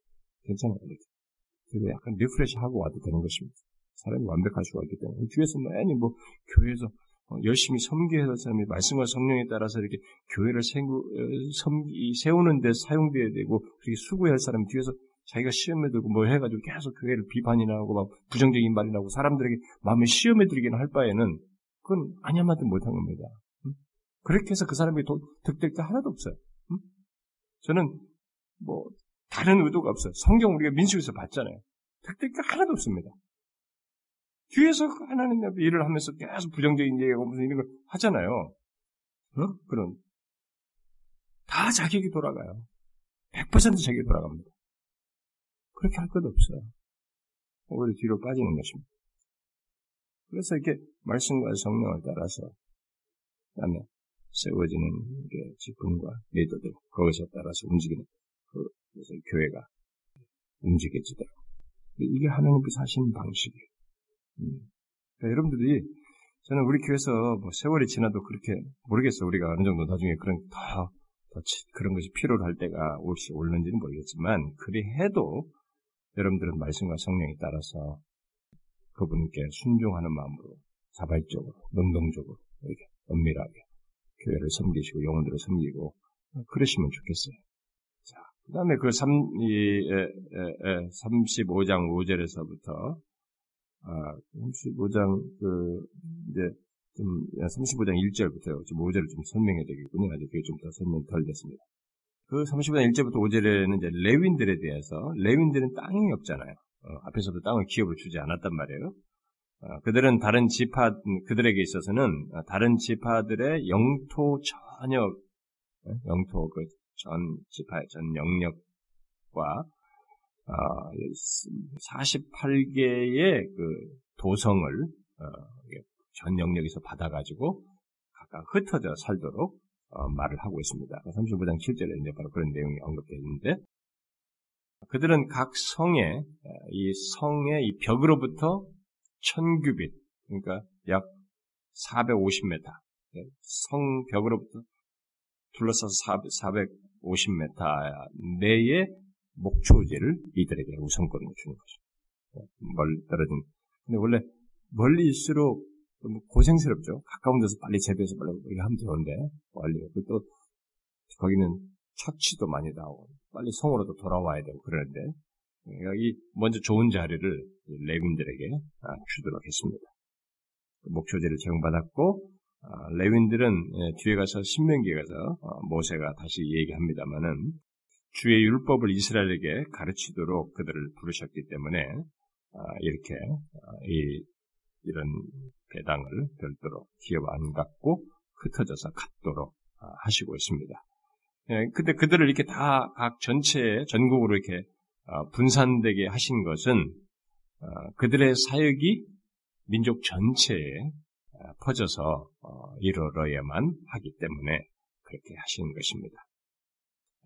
[0.43, 0.77] 괜찮아요.
[0.83, 1.03] 이렇게.
[1.71, 3.55] 그리고 약간 refresh 하고 와도 되는 것입니다.
[3.95, 6.13] 사람이 완벽할 수가 있기 때문에 뒤에서 많이 뭐
[6.55, 6.85] 교회에서
[7.27, 9.97] 어, 열심히 섬기해야 할 사람이 말씀과 성령에 따라서 이렇게
[10.35, 14.93] 교회를 섬기, 세우는 데 사용돼야 되고 그렇게 수고해야 할 사람이 뒤에서
[15.25, 20.05] 자기가 시험에 들고 뭐 해가지고 계속 교회를 비판이나 하고 막 부정적인 말이나 하고 사람들에게 마음에
[20.05, 21.39] 시험에 들기는 할 바에는
[21.81, 23.23] 그건 아니함만도 못한 겁니다.
[23.65, 23.73] 응?
[24.23, 26.35] 그렇게 해서 그 사람이 도, 득될 게 하나도 없어요.
[26.71, 26.77] 응?
[27.61, 27.99] 저는
[28.59, 28.85] 뭐
[29.29, 30.13] 다른 의도가 없어요.
[30.15, 31.59] 성경 우리가 민수에서 봤잖아요.
[32.03, 33.09] 득될 게 하나도 없습니다.
[34.49, 38.29] 뒤에서 하나님 앞에 일을 하면서 계속 부정적인 얘기하고 무슨 이런 걸 하잖아요.
[39.37, 39.53] 어?
[39.67, 39.95] 그런
[41.47, 42.61] 다 자기에게 돌아가요.
[43.31, 44.54] 100% 자기에게 돌아갑니다.
[45.75, 46.61] 그렇게 할 것 없어요.
[47.67, 48.89] 오히려 뒤로 빠지는 것입니다.
[50.29, 52.49] 그래서 이렇게 말씀과 성령을 따라서
[53.53, 53.79] 그다음에
[54.31, 58.03] 세워지는 게 직분과 리더들 그것에 따라서 움직이는
[58.51, 59.67] 그 그래서 교회가
[60.61, 61.35] 움직여지더라고.
[61.99, 63.67] 이게 하나님께서 하시는 방식이에요.
[64.41, 64.59] 음.
[65.17, 65.81] 그러니까 여러분들이
[66.43, 68.53] 저는 우리 교회에서 뭐 세월이 지나도 그렇게
[68.87, 70.91] 모르겠어 우리가 어느 정도 나중에 그런 더,
[71.31, 71.41] 더
[71.73, 75.47] 그런 것이 필요로 할 때가 올지 올는지는 모르겠지만 그리 해도
[76.17, 77.99] 여러분들은 말씀과 성령에 따라서
[78.93, 80.55] 그분께 순종하는 마음으로
[80.93, 83.53] 자발적으로 능동적으로 이렇게 은밀하게
[84.23, 85.93] 교회를 섬기시고 영혼들을 섬기고
[86.47, 87.35] 그러시면 좋겠어요.
[88.03, 89.09] 자, 그 다음에 그 3,
[89.41, 92.99] 이, 에, 에, 에, 35장 5절에서부터
[93.85, 95.85] 아, 35장, 그,
[96.29, 96.41] 이제,
[96.97, 97.05] 좀,
[97.37, 100.11] 35장 1절부터 좀 5절을 좀 설명해야 되겠군요.
[100.11, 101.63] 아직 그게 좀더 설명 덜 됐습니다.
[102.27, 106.51] 그 35장 1절부터 5절에는 이제 레윈들에 대해서, 레윈들은 땅이 없잖아요.
[106.51, 108.93] 어, 앞에서도 땅을 기업을 주지 않았단 말이에요.
[109.61, 110.95] 어, 그들은 다른 지파,
[111.27, 115.17] 그들에게 있어서는 다른 지파들의 영토 전역,
[115.85, 116.65] 어, 영토 그
[116.97, 119.65] 전 지파의 전 영역과
[121.91, 124.87] 48개의 그 도성을
[126.13, 127.63] 전 영역에서 받아가지고
[128.13, 129.59] 각각 흩어져 살도록
[130.15, 131.03] 말을 하고 있습니다.
[131.05, 133.55] 35장 7절에 이제 바로 그런 내용이 언급되어 있는데
[134.89, 136.21] 그들은 각 성에
[136.71, 138.65] 이 성의 이 벽으로부터
[139.21, 139.93] 천규빗
[140.27, 141.05] 그러니까 약
[141.89, 142.63] 450m
[143.41, 144.61] 성 벽으로부터
[145.53, 147.59] 둘러싸서 450m
[148.39, 148.87] 내에
[149.35, 151.81] 목초지를 이들에게 우선권을 주는 거죠.
[152.75, 153.43] 멀리 떨어진.
[153.85, 154.19] 근데 원래
[154.71, 155.65] 멀리일수록
[156.27, 157.01] 고생스럽죠.
[157.01, 159.11] 가까운 데서 빨리 재배해서 빨리 하면 좋은데
[159.53, 160.21] 빨리 또
[161.17, 161.57] 거기는
[161.95, 164.99] 착취도 많이 나오고 빨리 성으로도 돌아와야 되고 그러는데
[165.83, 167.19] 여기 먼저 좋은 자리를
[167.67, 168.49] 레윈들에게
[168.81, 169.83] 아, 주도록 했습니다.
[170.83, 172.29] 목초지를 제공받았고
[172.61, 177.53] 아, 레윈들은 예, 뒤에 가서 신명기에 가서 어, 모세가 다시 얘기합니다만은
[178.13, 181.79] 주의 율법을 이스라엘에게 가르치도록 그들을 부르셨기 때문에
[182.53, 184.23] 아, 이렇게 아, 이,
[184.85, 185.07] 이런
[185.69, 188.03] 배당을 별도로 기업 안 갖고
[188.35, 190.73] 흩어져서 갖도록 아, 하시고 있습니다.
[191.49, 194.67] 예, 근데 그들을 이렇게 다 각 전체에 전국으로 이렇게
[195.33, 196.93] 분산되게 하신 것은
[197.97, 199.05] 그들의 사역이
[199.67, 200.91] 민족 전체에
[201.63, 204.67] 퍼져서 어, 이루어야만 하기 때문에
[205.03, 206.24] 그렇게 하신 것입니다.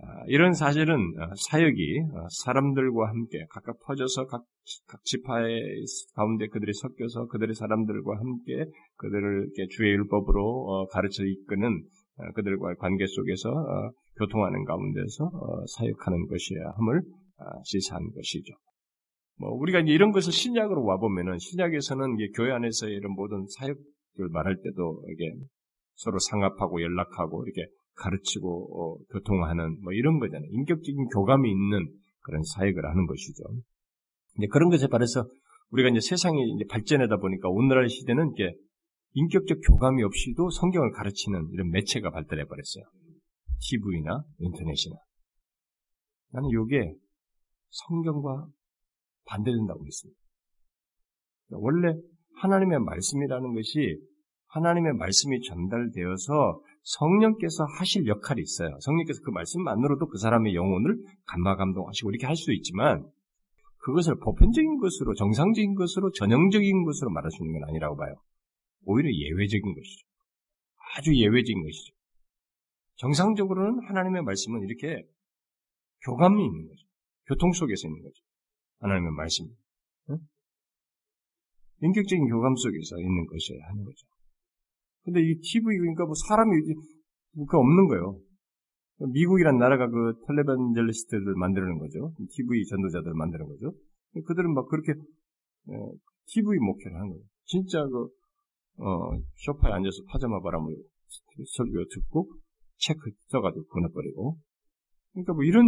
[0.01, 4.43] 아, 이런 사실은 어, 사역이 어, 사람들과 함께 각각 퍼져서 각,
[4.87, 5.83] 각 지파의
[6.15, 11.83] 가운데 그들이 섞여서 그들의 사람들과 함께 그들을 주의 율법으로 어, 가르쳐 이끄는
[12.35, 13.49] 그들과의 관계 속에서
[14.17, 15.31] 교통하는 가운데서
[15.77, 17.01] 사역하는 것이야 함을
[17.37, 18.53] 아, 시사한 것이죠.
[19.37, 25.03] 뭐 우리가 이런 것을 신약으로 와 보면은 신약에서는 교회 안에서 이런 모든 사역을 말할 때도
[25.13, 25.33] 이게
[25.95, 30.49] 서로 상합하고 연락하고 이렇게 가르치고 어, 교통하는 뭐 이런 거잖아요.
[30.51, 31.87] 인격적인 교감이 있는
[32.21, 33.43] 그런 사역을 하는 것이죠.
[34.37, 35.25] 이제 그런 것에 반해서
[35.71, 38.53] 우리가 이제 세상이 이제 발전하다 보니까 오늘날 시대는 이게
[39.13, 42.83] 인격적 교감이 없이도 성경을 가르치는 이런 매체가 발달해 버렸어요.
[43.59, 44.95] TV나 인터넷이나.
[46.31, 46.93] 나는 이게
[47.69, 48.47] 성경과
[49.25, 50.19] 반대된다고 믿습니다.
[51.51, 51.93] 원래
[52.35, 53.99] 하나님의 말씀이라는 것이
[54.47, 58.77] 하나님의 말씀이 전달되어서 성령께서 하실 역할이 있어요.
[58.81, 63.09] 성령께서 그 말씀만으로도 그 사람의 영혼을 감마 감동하시고 이렇게 할 수도 있지만
[63.79, 68.15] 그것을 보편적인 것으로 정상적인 것으로 전형적인 것으로 말할 수 있는 건 아니라고 봐요.
[68.83, 70.05] 오히려 예외적인 것이죠.
[70.95, 71.93] 아주 예외적인 것이죠.
[72.95, 75.03] 정상적으로는 하나님의 말씀은 이렇게
[76.05, 76.85] 교감이 있는 거죠.
[77.27, 78.15] 교통 속에서 있는 거죠.
[78.79, 79.45] 하나님의 말씀.
[80.09, 80.17] 응?
[81.81, 84.07] 인격적인 교감 속에서 있는 것이어야 하는 거죠.
[85.03, 86.51] 근데 이 TV 그러니까 뭐 사람이
[87.47, 88.19] 그 없는 거예요.
[89.13, 92.13] 미국이란 나라가 그 텔레반젤리스트를 만드는 거죠.
[92.29, 93.73] TV 전도자들 을 만드는 거죠.
[94.25, 94.93] 그들은 막 그렇게
[96.27, 97.23] TV 어, 목회를 하는 거예요.
[97.45, 98.09] 진짜 그
[98.83, 100.75] 어, 쇼파에 앉아서 파자마 바람을
[101.57, 102.29] 설교 듣고
[102.77, 104.37] 체크 써가지고 보내버리고.
[105.13, 105.65] 그러니까 뭐 이런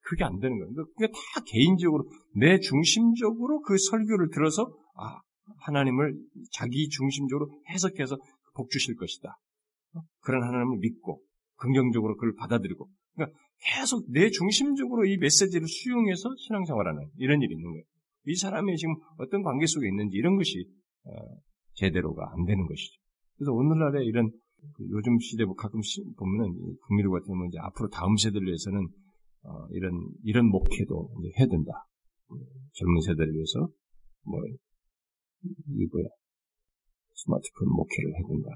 [0.00, 0.72] 그게 안 되는 거예요.
[0.74, 4.64] 그게 다 개인적으로 내 중심적으로 그 설교를 들어서
[4.96, 5.20] 아
[5.66, 6.14] 하나님을
[6.52, 8.16] 자기 중심적으로 해석해서
[8.56, 9.36] 복 주실 것이다.
[9.94, 10.00] 어?
[10.20, 11.22] 그런 하나님을 믿고
[11.56, 17.84] 긍정적으로 그걸 받아들이고 그러니까 계속 내 중심적으로 이 메시지를 수용해서 신앙생활하는 이런 일이 있는 거예요.
[18.26, 20.66] 이 사람이 지금 어떤 관계 속에 있는지 이런 것이
[21.04, 21.10] 어,
[21.74, 23.00] 제대로가 안 되는 것이죠.
[23.36, 24.30] 그래서 오늘날에 이런
[24.74, 25.80] 그 요즘 시대 뭐 가끔
[26.18, 26.52] 보면은
[26.86, 28.88] 국민들 같은 경우는 이제 앞으로 다음 세대를 위해서는
[29.44, 29.92] 어, 이런
[30.24, 31.72] 이런 목회도 해야 된다.
[32.72, 33.68] 젊은 세대를 위해서
[34.24, 34.56] 뭐이
[35.92, 36.08] 뭐야
[37.16, 38.50] 스마트폰 목회를 해본다.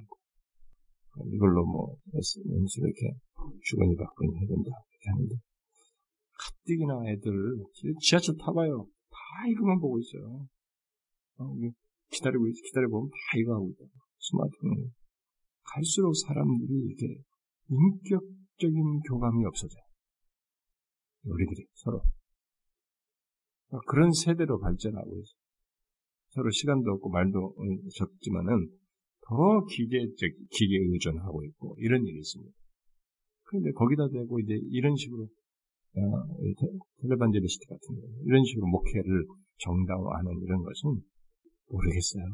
[1.33, 3.13] 이걸로 뭐 연수 이렇게
[3.65, 5.35] 주거니 받거니 해야 된다 이렇게 하는데
[6.39, 7.33] 가뜩이나 애들
[8.01, 9.19] 지하철 타봐요 다
[9.51, 10.47] 이거만 보고 있어요.
[11.39, 11.53] 어,
[12.11, 13.85] 기다리고 기다려 보면 다 이거 하고 있다.
[14.19, 14.93] 스마트폰
[15.65, 17.23] 갈수록 사람들이 이게
[17.69, 19.83] 인격적인 교감이 없어져요.
[21.25, 22.03] 우리들이 서로
[23.87, 25.40] 그런 세대로 발전하고 있어요.
[26.31, 27.55] 서로 시간도 없고 말도
[27.97, 28.69] 적지만은
[29.27, 32.53] 더 기계적 기계 의존하고 있고 이런 일이 있습니다.
[33.45, 36.01] 그런데 거기다 대고 이제 이런 식으로 어,
[37.03, 39.27] 텔레반제리스트 같은 이런 식으로 목회를
[39.59, 41.03] 정당화하는 이런 것은
[41.69, 42.25] 모르겠어요.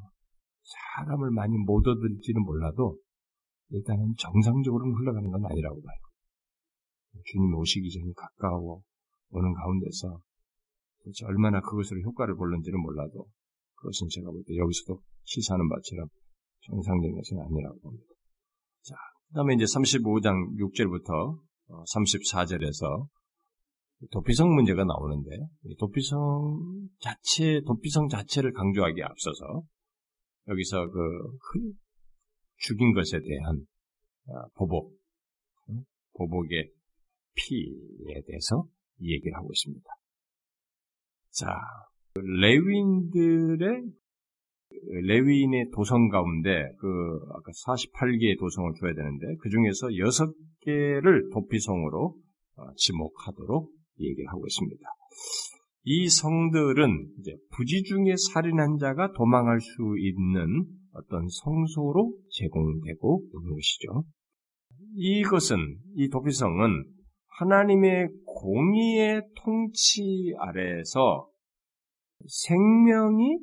[0.97, 2.99] 사람을 많이 못 얻을지는 몰라도
[3.71, 5.97] 일단은 정상적으로는 흘러가는 건 아니라고 봐요.
[7.25, 8.83] 주님 오시기 전에 가까워
[9.31, 10.21] 오는 가운데서
[10.99, 13.27] 도대체 얼마나 그것으로 효과를 볼는지는 몰라도
[13.77, 16.09] 그것은 제가 볼 때 여기서도 시사하는 바처럼
[16.67, 18.07] 정상적인 것은 아니라고 봅니다.
[18.83, 18.95] 자,
[19.29, 23.09] 그 다음에 이제 35장 6절부터 34절에서
[24.11, 25.31] 도피성 문제가 나오는데
[25.79, 29.63] 도피성 자체 도피성 자체를 강조하기에 앞서서
[30.49, 31.73] 여기서 그
[32.59, 33.67] 죽인 것에 대한
[34.29, 34.97] 아, 보복
[36.15, 36.71] 보복의
[37.35, 38.67] 피에 대해서
[39.01, 39.85] 얘기를 하고 있습니다.
[41.31, 41.47] 자
[42.23, 43.83] 레위인들의
[45.03, 52.15] 레위인의 도성 가운데 그 아까 48개의 도성을 줘야 되는데 그 중에서 6개를 도피성으로
[52.57, 54.81] 어, 지목하도록 얘기를 하고 있습니다.
[55.85, 64.05] 이 성들은 이제 부지 중에 살인한 자가 도망할 수 있는 어떤 성소로 제공되고 있는 것이죠.
[64.97, 66.85] 이것은 이 도피성은
[67.39, 71.29] 하나님의 공의의 통치 아래에서
[72.29, 73.39] 생명이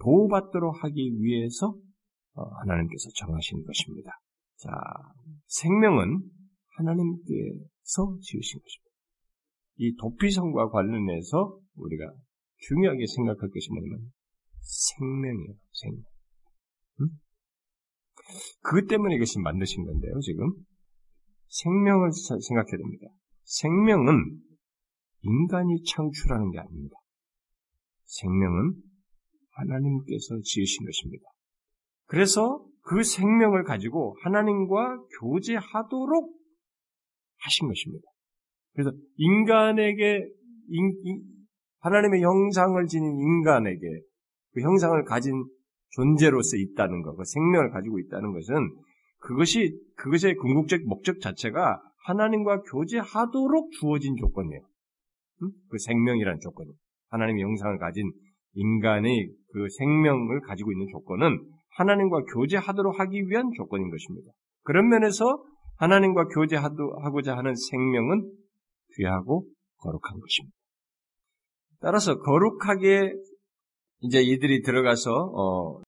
[0.00, 1.74] 보호받도록 하기 위해서
[2.34, 4.10] 어, 하나님께서 정하신 것입니다.
[4.56, 4.70] 자,
[5.46, 6.22] 생명은
[6.76, 8.90] 하나님께서 지으신 것입니다.
[9.76, 12.12] 이 도피성과 관련해서 우리가
[12.58, 14.12] 중요하게 생각할 것이 뭐냐면
[14.60, 16.02] 생명이에요, 생명.
[17.00, 17.08] 응?
[18.62, 20.52] 그것 때문에 이것이 만드신 건데요, 지금.
[21.48, 23.06] 생명을 생각해야 됩니다.
[23.44, 24.40] 생명은
[25.22, 26.99] 인간이 창출하는 게 아닙니다.
[28.10, 28.74] 생명은
[29.52, 31.24] 하나님께서 지으신 것입니다.
[32.06, 36.34] 그래서 그 생명을 가지고 하나님과 교제하도록
[37.38, 38.08] 하신 것입니다.
[38.72, 40.26] 그래서 인간에게
[40.68, 41.22] 인, 인,
[41.80, 43.80] 하나님의 형상을 지닌 인간에게
[44.52, 45.44] 그 형상을 가진
[45.90, 48.54] 존재로서 있다는 것, 그 생명을 가지고 있다는 것은
[49.18, 54.62] 그것이 그것의 궁극적 목적 자체가 하나님과 교제하도록 주어진 조건이에요.
[55.42, 55.50] 응?
[55.68, 56.70] 그 생명이라는 조건이
[57.10, 58.10] 하나님의 형상을 가진
[58.54, 61.38] 인간의 그 생명을 가지고 있는 조건은
[61.76, 64.32] 하나님과 교제하도록 하기 위한 조건인 것입니다.
[64.62, 65.44] 그런 면에서
[65.76, 68.30] 하나님과 교제하고자 하는 생명은
[68.96, 69.46] 귀하고
[69.78, 70.56] 거룩한 것입니다.
[71.80, 73.14] 따라서 거룩하게
[74.00, 75.82] 이제 이들이 들어가서 어,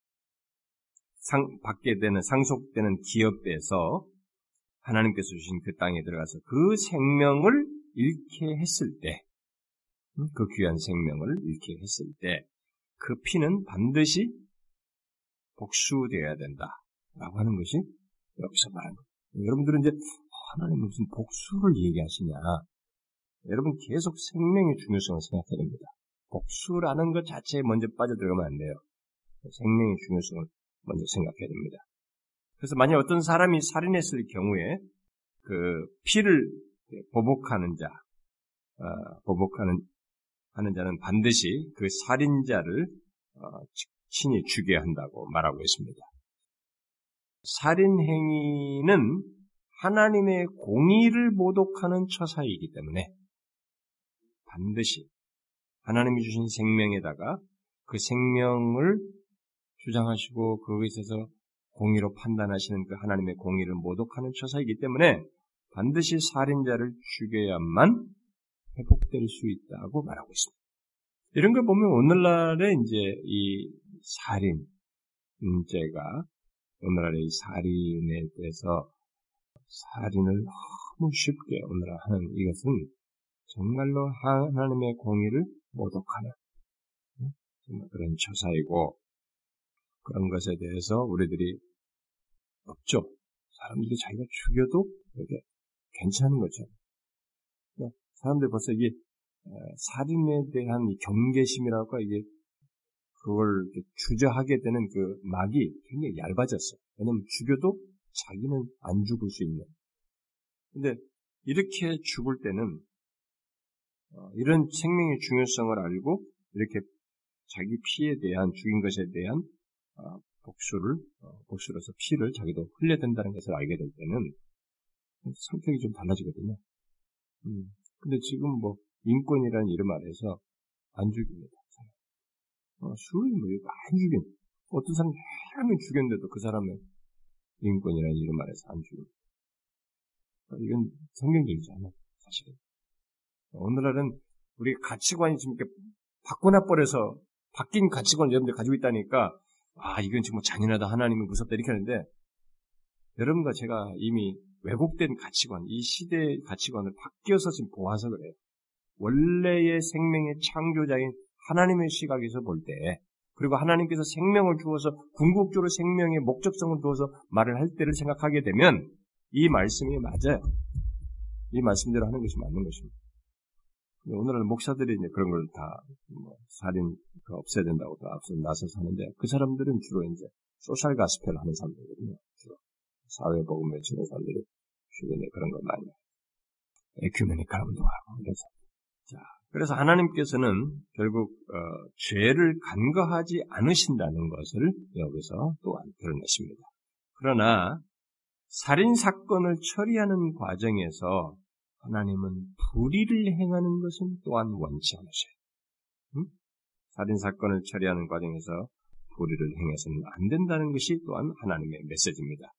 [1.17, 4.05] 상, 받게 되는 상속되는 기업에서
[4.81, 9.32] 하나님께서 주신 그 땅에 들어가서 그 생명을 잃게 했을 때, 음,
[10.35, 12.47] 그 귀한 생명을 잃게 했을 때,
[12.99, 14.33] 그 피는 반드시
[15.57, 17.77] 복수되어야 된다라고 하는 것이
[18.39, 18.97] 여기서 말하는.
[19.35, 19.91] 여러분들은 이제
[20.55, 22.35] 하나님 무슨 복수를 얘기하시냐?
[23.49, 25.87] 여러분 계속 생명의 중요성을 생각해야 됩니다.
[26.31, 28.75] 복수라는 것 자체에 먼저 빠져들어가면 안 돼요.
[29.51, 30.45] 생명의 중요성을
[30.83, 31.79] 먼저 생각해야 됩니다.
[32.59, 34.79] 그래서 만약 어떤 사람이 살인했을 경우에
[35.43, 36.49] 그 피를
[37.13, 37.87] 보복하는 자,
[38.79, 39.81] 어, 보복하는
[40.53, 42.87] 하는 자는 반드시 그 살인자를
[43.37, 43.61] 어,
[44.09, 45.99] 친히 죽여야 한다고 말하고 있습니다.
[47.43, 49.23] 살인 행위는
[49.83, 53.09] 하나님의 공의를 모독하는 처사이기 때문에
[54.47, 55.09] 반드시
[55.83, 57.39] 하나님이 주신 생명에다가
[57.87, 58.99] 그 생명을
[59.79, 61.29] 주장하시고 그것에 있어서
[61.73, 65.25] 공의로 판단하시는 그 하나님의 공의를 모독하는 처사이기 때문에
[65.73, 68.07] 반드시 살인자를 죽여야만
[68.79, 70.63] 회복될 수 있다고 말하고 있습니다.
[71.35, 74.67] 이런 걸 보면 오늘날의 이제 이 살인
[75.39, 76.25] 문제가
[76.83, 78.93] 오늘날의 이 살인에 대해서
[79.69, 82.89] 살인을 너무 쉽게 오늘날 하는 이것은
[83.47, 86.31] 정말로 하나님의 공의를 모독하는
[87.67, 88.99] 정말 그런 처사이고
[90.03, 91.59] 그런 것에 대해서 우리들이
[92.65, 93.09] 없죠.
[93.51, 95.41] 사람들이 자기가 죽여도 이렇게
[95.95, 96.65] 괜찮은 거죠.
[98.23, 98.91] 사람들이 벌써 이게
[99.77, 102.23] 살인에 대한 경계심이라고 이게
[103.23, 106.79] 그걸 주저하게 되는 그 막이 굉장히 얇아졌어요.
[106.99, 107.79] 왜냐면 죽여도
[108.13, 109.65] 자기는 안 죽을 수 있는.
[110.73, 110.97] 근데
[111.45, 112.81] 이렇게 죽을 때는
[114.15, 116.23] 어, 이런 생명의 중요성을 알고
[116.55, 116.87] 이렇게
[117.47, 119.43] 자기 피에 대한 죽인 것에 대한
[119.97, 124.33] 어, 복수를 어, 복수로서 피를 자기도 흘려야 된다는 것을 알게 될 때는
[125.35, 126.57] 성격이 좀 달라지거든요.
[127.47, 127.73] 음,
[128.03, 130.39] 근데 지금 뭐 인권이라는 이름 아래서
[130.95, 131.63] 안 죽입니다.
[132.81, 134.21] 어, 수많이 뭐안 죽인
[134.71, 135.13] 어떤 사람
[135.55, 136.79] 여러 명 죽였는데도 그 사람의
[137.61, 139.13] 인권이라는 이름 아래서 안 죽입니다.
[140.59, 142.55] 이건 성경적이지 않아 사실은.
[143.53, 144.19] 오늘날은
[144.59, 145.71] 우리 가치관이 지금 이렇게
[146.25, 147.17] 바꿔놔 버려서
[147.53, 149.39] 바뀐 가치관을 여러분들 가지고 있다니까
[149.77, 152.05] 아 이건 지금 뭐 잔인하다 하나님은 무섭다 이렇게 하는데
[153.19, 158.33] 여러분과 제가 이미 왜곡된 가치관, 이 시대의 가치관을 바뀌어서 지금 보아서 그래요.
[158.99, 161.13] 원래의 생명의 창조자인
[161.49, 163.01] 하나님의 시각에서 볼 때,
[163.35, 168.89] 그리고 하나님께서 생명을 주어서 궁극적으로 생명의 목적성을 두어서 말을 할 때를 생각하게 되면
[169.33, 170.41] 이 말씀이 맞아요.
[171.51, 172.97] 이 말씀대로 하는 것이 맞는 것입니다.
[174.07, 175.63] 오늘은 목사들이 이제 그런 걸 다,
[176.09, 180.27] 뭐, 살인, 그 없애야 된다고 또 앞서 나서서 하는데, 그 사람들은 주로 이제,
[180.59, 182.17] social gospel 하는 사람들이거든요.
[183.13, 183.35] 주로.
[183.35, 184.43] 사회복음을 지는 사람들이
[184.91, 185.87] 주변에 그런 걸 많이
[187.03, 188.43] 에큐메니칼 운동하고 그래서
[189.07, 189.19] 자
[189.51, 190.51] 그래서 하나님께서는
[190.95, 196.63] 결국 어, 죄를 간과하지 않으신다는 것을 여기서 또한 드러내십니다.
[197.19, 197.79] 그러나
[198.49, 201.37] 살인 사건을 처리하는 과정에서
[201.81, 205.33] 하나님은 불의를 행하는 것은 또한 원치 않으셔요.
[206.17, 206.25] 응?
[206.91, 208.69] 살인 사건을 처리하는 과정에서
[209.17, 212.53] 불의를 행해서는 안 된다는 것이 또한 하나님의 메시지입니다.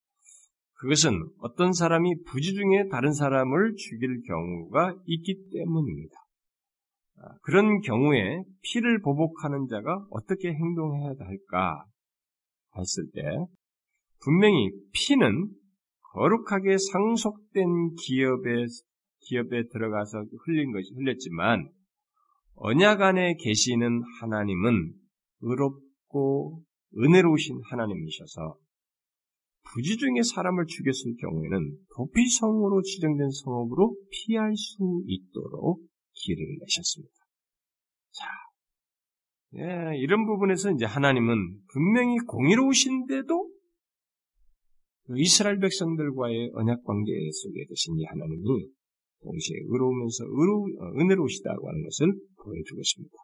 [0.84, 6.14] 그것은 어떤 사람이 부지 중에 다른 사람을 죽일 경우가 있기 때문입니다.
[7.16, 11.86] 아, 그런 경우에 피를 보복하는 자가 어떻게 행동해야 할까
[12.76, 13.22] 했을 때
[14.22, 15.48] 분명히 피는
[16.12, 18.66] 거룩하게 상속된 기업에
[19.20, 21.66] 기업에 들어가서 흘린 것이 흘렸지만
[22.56, 24.92] 언약 안에 계시는 하나님은
[25.40, 26.62] 의롭고
[26.98, 28.58] 은혜로우신 하나님이셔서
[29.72, 37.14] 부지 중에 사람을 죽였을 경우에는 도피성으로 지정된 성읍으로 피할 수 있도록 길을 내셨습니다.
[38.12, 38.26] 자,
[39.56, 41.36] 예, 이런 부분에서 이제 하나님은
[41.72, 43.50] 분명히 공의로우신데도
[45.06, 48.68] 그 이스라엘 백성들과의 언약 관계 속에 계신 이 하나님이
[49.22, 53.16] 동시에 의로우면서 의로, 어, 은혜로우시다고 하는 것을 보여주고 있습니다.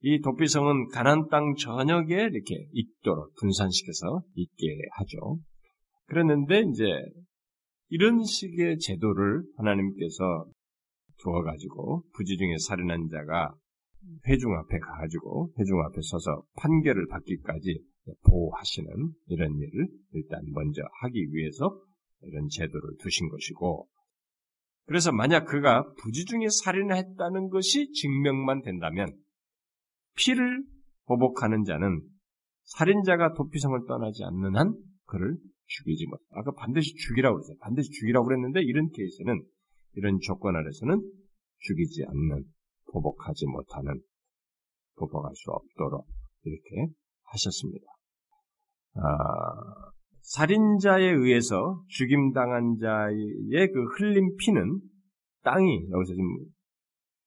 [0.00, 5.38] 이 도피성은 가난 땅 전역에 이렇게 있도록 분산시켜서 있게 하죠.
[6.06, 6.84] 그랬는데 이제
[7.88, 10.46] 이런 식의 제도를 하나님께서
[11.20, 13.54] 두어가지고 부지 중에 살인한 자가
[14.26, 17.82] 회중 앞에 가가지고 회중 앞에 서서 판결을 받기까지
[18.24, 18.88] 보호하시는
[19.26, 21.78] 이런 일을 일단 먼저 하기 위해서
[22.22, 23.88] 이런 제도를 두신 것이고
[24.86, 29.12] 그래서 만약 그가 부지 중에 살인을 했다는 것이 증명만 된다면
[30.18, 30.64] 피를
[31.06, 32.02] 보복하는 자는
[32.64, 34.74] 살인자가 도피성을 떠나지 않는 한
[35.06, 36.20] 그를 죽이지 못.
[36.30, 37.56] 아까 반드시 죽이라고 그랬어요.
[37.60, 39.42] 반드시 죽이라고 그랬는데 이런 케이스는
[39.94, 41.00] 이런 조건 아래서는
[41.60, 42.44] 죽이지 않는
[42.92, 44.00] 보복하지 못하는
[44.96, 46.06] 보복할 수 없도록
[46.42, 46.92] 이렇게
[47.24, 47.86] 하셨습니다.
[48.94, 54.80] 아, 살인자에 의해서 죽임당한 자의 그 흘린 피는
[55.42, 56.26] 땅이 여기서 지금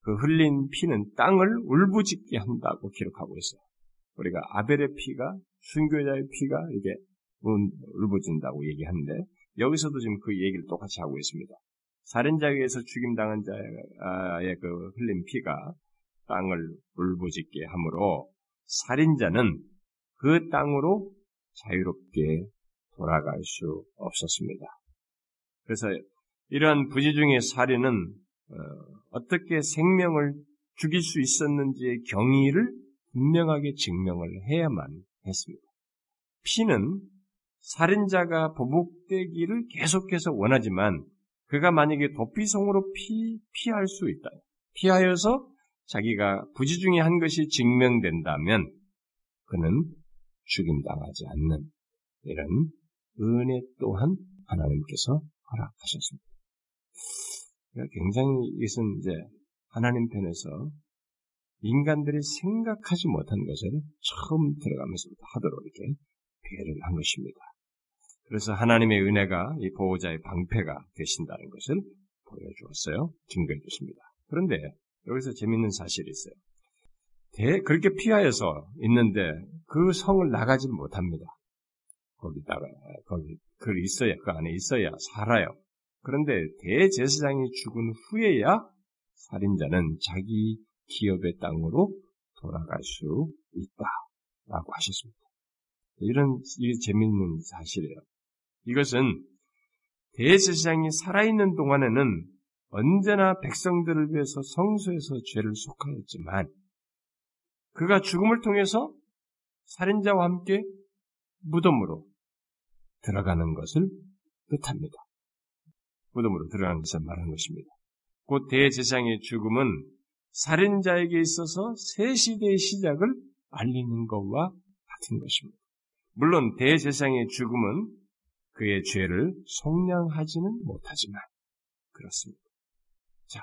[0.02, 3.62] 그 흘린 피는 땅을 울부짖게 한다고 기록하고 있어요.
[4.18, 6.96] 우리가 아벨의 피가 순교자의 피가 이게
[7.42, 9.26] 울부짖는다고 얘기하는데
[9.58, 11.54] 여기서도 지금 그 얘기를 똑같이 하고 있습니다.
[12.04, 15.74] 살인자에 의해서 죽임당한 자의 그 흘린 피가
[16.28, 18.30] 땅을 울부짖게 하므로
[18.66, 19.60] 살인자는
[20.18, 21.12] 그 땅으로
[21.54, 22.46] 자유롭게
[22.96, 24.66] 돌아갈 수 없었습니다.
[25.66, 25.88] 그래서
[26.50, 28.14] 이러한 부지 중의 살인은
[29.12, 30.34] 어, 떻게 생명을
[30.76, 32.72] 죽일 수 있었는지의 경위를
[33.14, 35.64] 분명하게 증명을 해야만 했습니다.
[36.44, 37.02] 피는
[37.62, 41.06] 살인자가 보복되기를 계속해서 원하지만
[41.48, 44.30] 그가 만약에 도피성으로 피, 피할 수 있다.
[44.74, 45.48] 피하여서
[45.86, 48.72] 자기가 부지 중에 한 것이 증명된다면
[49.46, 49.84] 그는
[50.46, 51.70] 죽임당하지 않는
[52.24, 52.48] 이런
[53.20, 54.16] 은혜 또한
[54.46, 55.22] 하나님께서
[55.52, 56.26] 허락하셨습니다.
[57.74, 59.12] 굉장히 이것은 이제
[59.70, 60.72] 하나님 편에서
[61.62, 63.70] 인간들이 생각하지 못한 것을
[64.02, 65.94] 처음 들어가면서부터 하도록 이렇게
[66.44, 67.40] 배를 한 것입니다.
[68.28, 71.82] 그래서 하나님의 은혜가 이 보호자의 방패가 되신다는 것을
[72.26, 73.12] 보여주었어요.
[73.28, 74.00] 증거해 주십니다.
[74.28, 74.56] 그런데
[75.08, 76.34] 여기서 재밌는 사실이 있어요.
[77.34, 79.22] 대, 그렇게 피하여서 있는데
[79.68, 81.26] 그 성을 나가지 못합니다.
[82.18, 82.62] 거기다가
[83.06, 85.56] 거기 그 있어야 그 안에 있어야 살아요.
[86.04, 86.32] 그런데
[86.62, 88.68] 대제사장이 죽은 후에야
[89.16, 91.94] 살인자는 자기 기업의 땅으로
[92.42, 95.20] 돌아갈 수 있다라고 하셨습니다.
[95.98, 97.96] 이런 이게 재밌는 사실이에요.
[98.66, 99.24] 이것은
[100.14, 102.26] 대제사장이 살아있는 동안에는
[102.70, 106.48] 언제나 백성들을 위해서 성소에서 죄를 속하였지만
[107.74, 108.94] 그가 죽음을 통해서
[109.66, 110.64] 살인자와 함께
[111.44, 112.06] 무덤으로
[113.04, 113.90] 들어가는 것을
[114.50, 114.98] 뜻합니다.
[116.14, 117.70] 무덤으로 들어가는 것을 말하는 것입니다.
[118.26, 119.86] 곧 대제사장의 죽음은
[120.32, 123.14] 살인자에게 있어서 새 시대의 시작을
[123.50, 125.58] 알리는 것과 같은 것입니다.
[126.14, 127.90] 물론 대제사장의 죽음은
[128.54, 131.22] 그의 죄를 속량하지는 못하지만
[131.92, 132.42] 그렇습니다.
[133.28, 133.42] 자,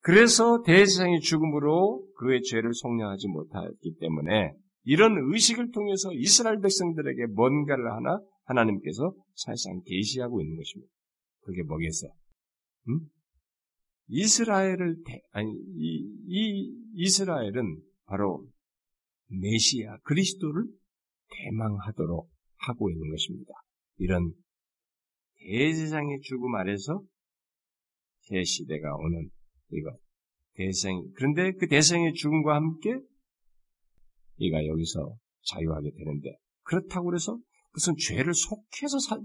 [0.00, 4.52] 그래서 대제사장의 죽음으로 그의 죄를 속량하지 못하기 때문에
[4.84, 10.92] 이런 의식을 통해서 이스라엘 백성들에게 뭔가를 하나 하나님께서 사실상 계시하고 있는 것입니다.
[11.40, 12.10] 그게 뭐겠어요?
[12.88, 13.00] 음?
[14.08, 18.46] 이스라엘을 대, 아니 이, 이 이스라엘은 바로
[19.28, 20.64] 메시아 그리스도를
[21.30, 23.52] 대망하도록 하고 있는 것입니다.
[23.98, 24.32] 이런
[25.38, 27.02] 대세상의 죽음 아래서
[28.22, 29.30] 새 시대가 오는
[29.72, 29.96] 이거
[30.54, 32.98] 대세상 그런데 그 대세상의 죽음과 함께
[34.38, 37.38] 이가 여기서 자유하게 되는데 그렇다고 해서
[37.72, 39.18] 무슨 죄를 속해서 사,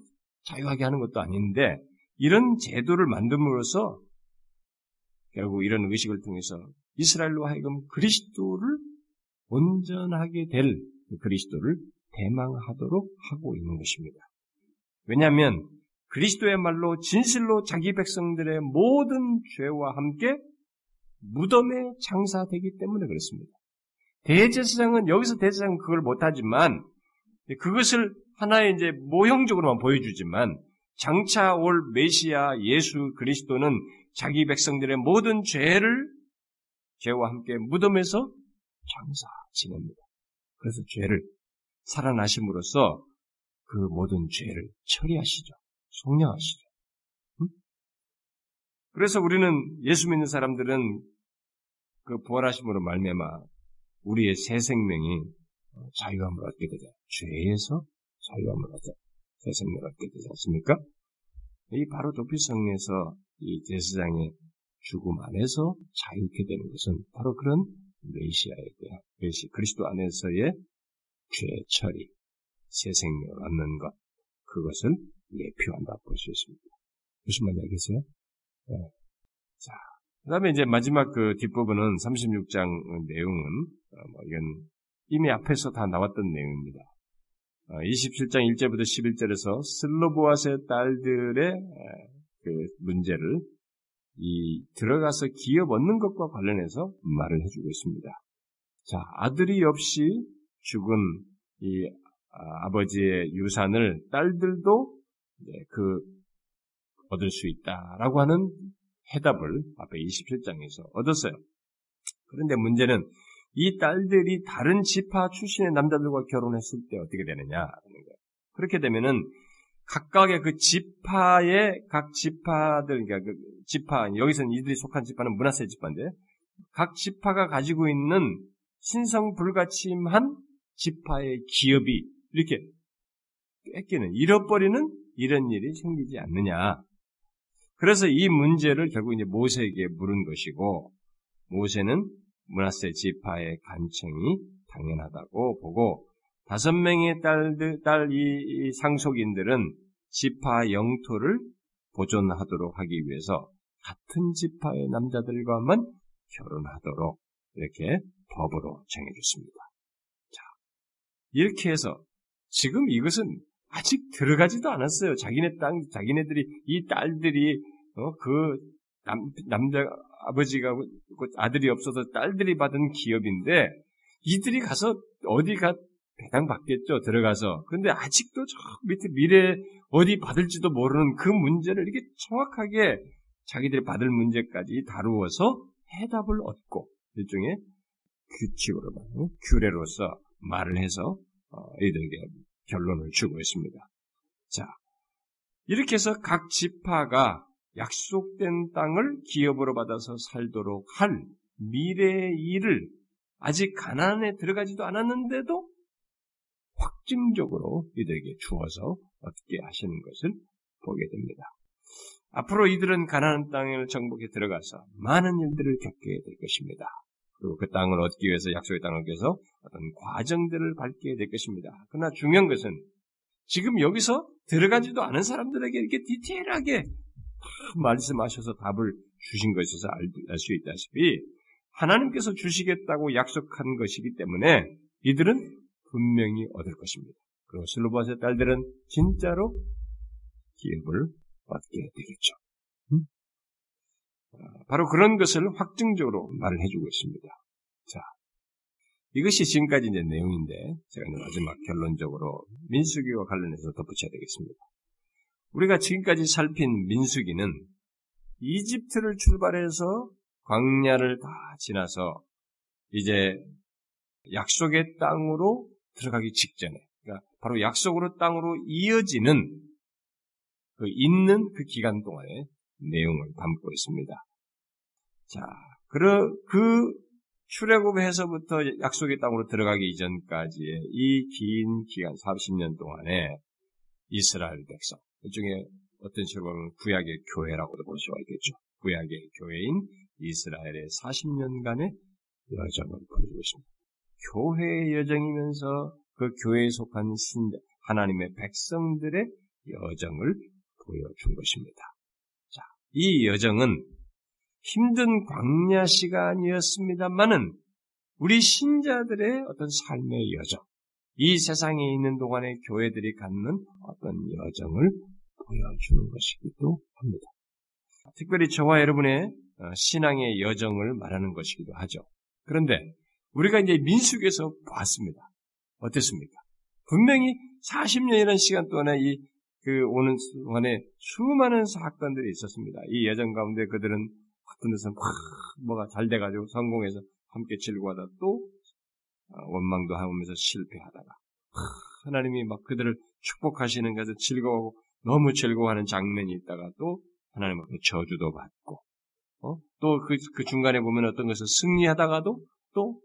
[0.43, 1.77] 자유하게 하는 것도 아닌데
[2.17, 3.99] 이런 제도를 만듦으로써
[5.33, 6.57] 결국 이런 의식을 통해서
[6.95, 8.77] 이스라엘로 하여금 그리스도를
[9.47, 11.77] 온전하게 될그 그리스도를
[12.13, 14.17] 대망하도록 하고 있는 것입니다.
[15.07, 15.67] 왜냐하면
[16.07, 20.37] 그리스도의말로 진실로 자기 백성들의 모든 죄와 함께
[21.19, 23.51] 무덤에 장사되기 때문에 그렇습니다.
[24.23, 26.83] 대제사장은 여기서 대제사장은 그걸 못하지만
[27.59, 30.57] 그것을 하나의 이제 모형적으로만 보여주지만
[30.95, 33.71] 장차 올 메시아 예수 그리스도는
[34.13, 36.09] 자기 백성들의 모든 죄를
[36.99, 38.31] 죄와 함께 무덤에서
[38.93, 40.01] 장사 지냅니다.
[40.57, 41.21] 그래서 죄를
[41.83, 43.05] 살아나심으로써
[43.65, 45.53] 그 모든 죄를 처리하시죠.
[45.89, 46.67] 속량하시죠.
[47.41, 47.47] 응?
[48.91, 49.51] 그래서 우리는
[49.83, 51.03] 예수 믿는 사람들은
[52.03, 53.41] 그 부활하심으로 말미암아
[54.03, 55.23] 우리의 새 생명이
[55.97, 56.85] 자유함을 얻게 되죠.
[57.07, 57.83] 죄에서
[58.21, 58.91] 자유함을 얻게
[59.45, 60.75] 새 생명을 얻게 되지 않습니까?
[61.71, 64.33] 이 바로 도피성에서 이 제사장의
[64.81, 67.63] 죽음 안에서 자유케 되는 것은 바로 그런
[68.01, 70.51] 메시아에 대한 메시 그리스도 안에서의
[71.29, 72.09] 죄 처리,
[72.69, 73.93] 새 생명을 얻는 것
[74.45, 74.97] 그것을
[75.31, 76.63] 예표한다 볼 수 있습니다.
[77.25, 77.97] 무슨 말인지 알겠어요?
[78.69, 78.89] 네.
[79.59, 79.73] 자,
[80.23, 82.65] 그 다음에 이제 마지막 그 뒷부분은 36장
[83.07, 84.69] 내용은 어, 뭐 이건
[85.09, 86.79] 이미 앞에서 다 나왔던 내용입니다.
[87.69, 91.53] 27장 어, 1절부터 11절에서 슬로보아스의 딸들의
[92.41, 93.39] 그 문제를
[94.17, 98.09] 이 들어가서 기업 얻는 것과 관련해서 말을 해주고 있습니다.
[98.83, 100.25] 자, 아들이 없이
[100.61, 101.23] 죽은
[101.61, 101.87] 이
[102.31, 104.99] 아, 아버지의 유산을 딸들도
[105.69, 105.99] 그
[107.09, 108.51] 얻을 수 있다라고 하는
[109.13, 111.33] 해답을 앞에 27장에서 얻었어요.
[112.27, 113.07] 그런데 문제는
[113.55, 118.15] 이 딸들이 다른 지파 출신의 남자들과 결혼했을 때 어떻게 되느냐 하는 거예요.
[118.53, 119.23] 그렇게 되면은
[119.87, 126.09] 각각의 그 지파의 각 지파들, 그러니까 그 지파, 여기서는 이들이 속한 지파는 문화세 지파인데,
[126.71, 128.39] 각 지파가 가지고 있는
[128.79, 130.35] 신성 불가침한
[130.75, 132.65] 지파의 기업이 이렇게
[133.73, 136.81] 뺏기는, 잃어버리는 이런 일이 생기지 않느냐.
[137.77, 140.91] 그래서 이 문제를 결국 이제 모세에게 물은 것이고,
[141.49, 142.09] 모세는
[142.47, 146.07] 문하세 지파의 간청이 당연하다고 보고
[146.45, 149.73] 다섯 명의 딸들, 딸, 이, 상속인들은
[150.09, 151.39] 지파 영토를
[151.95, 153.49] 보존하도록 하기 위해서
[153.83, 155.85] 같은 지파의 남자들과만
[156.37, 157.19] 결혼하도록
[157.55, 159.55] 이렇게 법으로 정해줬습니다.
[160.31, 160.41] 자,
[161.31, 162.03] 이렇게 해서
[162.49, 163.23] 지금 이것은
[163.69, 165.15] 아직 들어가지도 않았어요.
[165.15, 167.61] 자기네 땅, 자기네들이, 이 딸들이,
[167.95, 168.57] 어, 그,
[169.03, 169.79] 남, 남자,
[170.27, 170.75] 아버지가
[171.37, 173.69] 아들이 없어서 딸들이 받은 기업인데
[174.23, 175.75] 이들이 가서 어디가
[176.17, 178.57] 배당 받겠죠 들어가서 근데 아직도 저
[178.87, 179.55] 밑에 미래
[179.89, 183.03] 어디 받을지도 모르는 그 문제를 이렇게 정확하게
[183.45, 185.63] 자기들이 받을 문제까지 다루어서
[185.93, 187.57] 해답을 얻고 일종의
[188.39, 189.05] 규칙으로 말
[189.49, 191.17] 규례로서 말을 해서
[191.51, 192.27] 어, 이들에게
[192.67, 193.77] 결론을 주고 있습니다.
[194.49, 194.67] 자
[195.67, 197.45] 이렇게 해서 각 지파가
[197.77, 201.25] 약속된 땅을 기업으로 받아서 살도록 할
[201.57, 202.89] 미래의 일을
[203.39, 205.69] 아직 가난안에 들어가지도 않았는데도
[206.77, 210.33] 확증적으로 이들에게 주어서 얻게 하시는 것을
[210.83, 211.43] 보게 됩니다.
[212.31, 216.85] 앞으로 이들은 가나안 땅을 정복해 들어가서 많은 일들을 겪게 될 것입니다.
[217.39, 221.69] 그리고 그 땅을 얻기 위해서 약속의 땅을 얻기 위해서 어떤 과정들을 밟게 될 것입니다.
[221.89, 222.71] 그러나 중요한 것은
[223.45, 226.83] 지금 여기서 들어가지도 않은 사람들에게 이렇게 디테일하게
[227.75, 231.21] 말씀하셔서 답을 주신 것에서 알 수 있다시피
[231.71, 234.65] 하나님께서 주시겠다고 약속한 것이기 때문에
[235.01, 237.13] 이들은 분명히 얻을 것입니다.
[237.47, 239.53] 그리고 슬로바스의 딸들은 진짜로
[240.57, 241.07] 기업을
[241.45, 242.33] 얻게 되겠죠.
[242.93, 243.05] 음?
[244.67, 247.27] 바로 그런 것을 확증적으로 말을 해주고 있습니다.
[247.87, 247.99] 자,
[249.13, 250.53] 이것이 지금까지 이제 내용인데
[250.89, 254.55] 제가 마지막 결론적으로 민수기와 관련해서 덧붙여야 되겠습니다.
[255.55, 257.65] 우리가 지금까지 살핀 민수기는
[258.39, 260.09] 이집트를 출발해서
[260.43, 261.27] 광야를 다
[261.59, 262.21] 지나서
[262.91, 263.37] 이제
[264.33, 269.61] 약속의 땅으로 들어가기 직전에, 그러니까 바로 약속으로 땅으로 이어지는
[270.75, 272.47] 그 있는 그 기간 동안의
[272.79, 274.13] 내용을 담고 있습니다.
[275.27, 275.41] 자,
[275.87, 275.99] 그,
[276.47, 276.93] 그
[277.47, 283.37] 출애굽해서부터 약속의 땅으로 들어가기 이전까지의 이 긴 기간, 40년 동안에
[284.09, 285.65] 이스라엘 백성, 그 중에
[286.01, 288.53] 어떤 식으로 보면 구약의 교회라고도 볼 수가 있겠죠.
[288.81, 289.87] 구약의 교회인
[290.19, 291.97] 이스라엘의 40년간의
[292.53, 293.71] 여정을 보여주고 있습니다.
[294.31, 297.51] 교회의 여정이면서 그 교회에 속한 신,
[297.87, 299.25] 하나님의 백성들의
[299.67, 300.35] 여정을
[300.85, 301.81] 보여준 것입니다.
[302.51, 302.61] 자,
[302.91, 303.83] 이 여정은
[304.61, 307.51] 힘든 광야 시간이었습니다만은
[308.19, 310.63] 우리 신자들의 어떤 삶의 여정,
[311.15, 315.14] 이 세상에 있는 동안에 교회들이 갖는 어떤 여정을
[315.47, 317.25] 보여주는 것이기도 합니다.
[318.15, 321.99] 특별히 저와 여러분의 어, 신앙의 여정을 말하는 것이기도 하죠.
[322.45, 322.93] 그런데
[323.33, 325.21] 우리가 이제 민숙에서 봤습니다.
[325.79, 326.33] 어땠습니까?
[326.87, 327.35] 분명히
[327.71, 329.35] 40년이라는 시간 동안에 이
[329.65, 330.15] 그 오는
[330.45, 332.81] 동안에 수많은 사건들이 있었습니다.
[332.87, 338.47] 이 여정 가운데 그들은 어떤 데서는 확 뭐가 잘 돼가지고 성공해서 함께 즐거워하다 또
[339.29, 341.09] 어, 원망도 하면서 실패하다가
[342.05, 344.75] 하나님이 막 그들을 축복하시는 것을 즐거워하고
[345.05, 347.01] 너무 즐거워하는 장면이 있다가 또
[347.31, 348.81] 하나님 앞에 저주도 받고
[349.41, 349.57] 어?
[349.79, 353.01] 또그 그 중간에 보면 어떤 것을 승리하다가도 또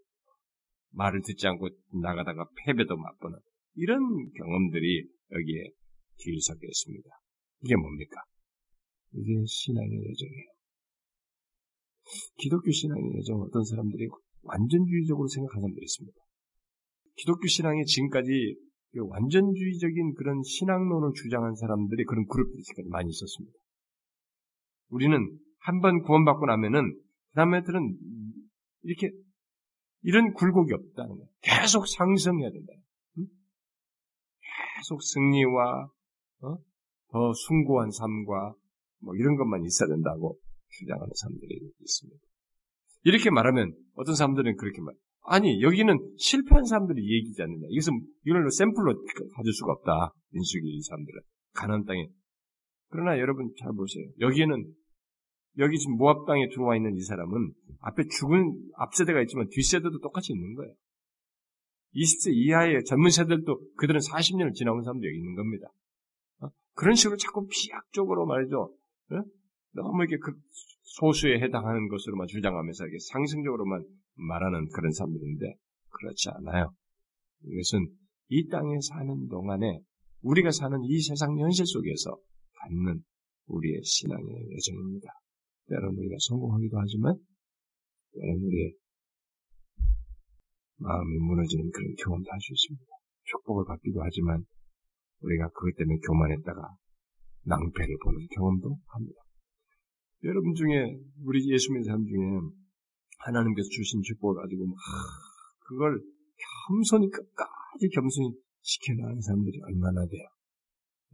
[0.93, 1.69] 말을 듣지 않고
[2.03, 3.39] 나가다가 패배도 맛보는
[3.75, 4.01] 이런
[4.33, 5.71] 경험들이 여기에
[6.19, 7.09] 뒤섞여 있습니다.
[7.63, 8.23] 이게 뭡니까?
[9.13, 10.51] 이게 신앙의 여정이에요.
[12.39, 14.09] 기독교 신앙의 여정 어떤 사람들이
[14.43, 16.19] 완전주의적으로 생각하는 사람들이 있습니다.
[17.17, 18.57] 기독교 신앙이 지금까지
[18.99, 23.57] 완전주의적인 그런 신앙론을 주장한 사람들이 그런 그룹들이 지금까지 많이 있었습니다.
[24.89, 27.97] 우리는 한 번 구원받고 나면은 그 다음에들은
[28.83, 29.11] 이렇게
[30.03, 31.29] 이런 굴곡이 없다는 거예요.
[31.43, 32.73] 계속 상승해야 된다.
[33.15, 35.89] 계속 승리와
[36.43, 36.57] 어?
[37.13, 38.55] 더 숭고한 삶과
[39.03, 40.39] 뭐 이런 것만 있어야 된다고
[40.71, 42.21] 주장하는 사람들이 있습니다.
[43.05, 44.95] 이렇게 말하면 어떤 사람들은 그렇게 말.
[45.31, 47.69] 아니 여기는 실패한 사람들이 얘기지 않느냐.
[47.71, 48.93] 이것은 이걸로 샘플로
[49.37, 50.13] 가질 수가 없다.
[50.33, 51.21] 민수기 이 사람들은
[51.55, 52.09] 가난 땅에.
[52.89, 54.05] 그러나 여러분 잘 보세요.
[54.19, 54.75] 여기에는
[55.59, 60.01] 여기 지금 모압 땅에 들어와 있는 이 사람은 앞에 죽은 앞 세대가 있지만 뒷 세대도
[60.01, 60.75] 똑같이 있는 거예요.
[61.95, 65.69] 20세 이하의 젊은 세대들도 그들은 40년을 지나온 사람도 여기 있는 겁니다.
[66.41, 66.49] 어?
[66.75, 68.75] 그런 식으로 자꾸 비약적으로 말이죠.
[69.13, 69.23] 어?
[69.75, 70.33] 너무 이렇게 그
[70.83, 73.85] 소수에 해당하는 것으로만 주장하면서 이렇게 상승적으로만
[74.21, 75.55] 말하는 그런 사람들인데
[75.89, 76.73] 그렇지 않아요.
[77.45, 77.87] 이것은
[78.29, 79.81] 이 땅에 사는 동안에
[80.23, 82.17] 우리가 사는 이 세상 현실 속에서
[82.61, 83.03] 갖는
[83.47, 85.09] 우리의 신앙의 여정입니다.
[85.69, 87.15] 때로는 우리가 성공하기도 하지만
[88.15, 88.75] 때로는 우리의
[90.77, 92.87] 마음이 무너지는 그런 경험도 할 수 있습니다.
[93.25, 94.45] 축복을 받기도 하지만
[95.21, 96.61] 우리가 그것 때문에 교만했다가
[97.45, 99.21] 낭패를 보는 경험도 합니다.
[100.25, 102.17] 여러분 중에 우리 예수 믿는 사람 중에
[103.21, 104.77] 하나님께서 주신 축복을 가지고 막
[105.67, 106.01] 그걸
[106.69, 110.27] 겸손히 끝까지 겸손히 지켜나가는 사람들이 얼마나 돼요.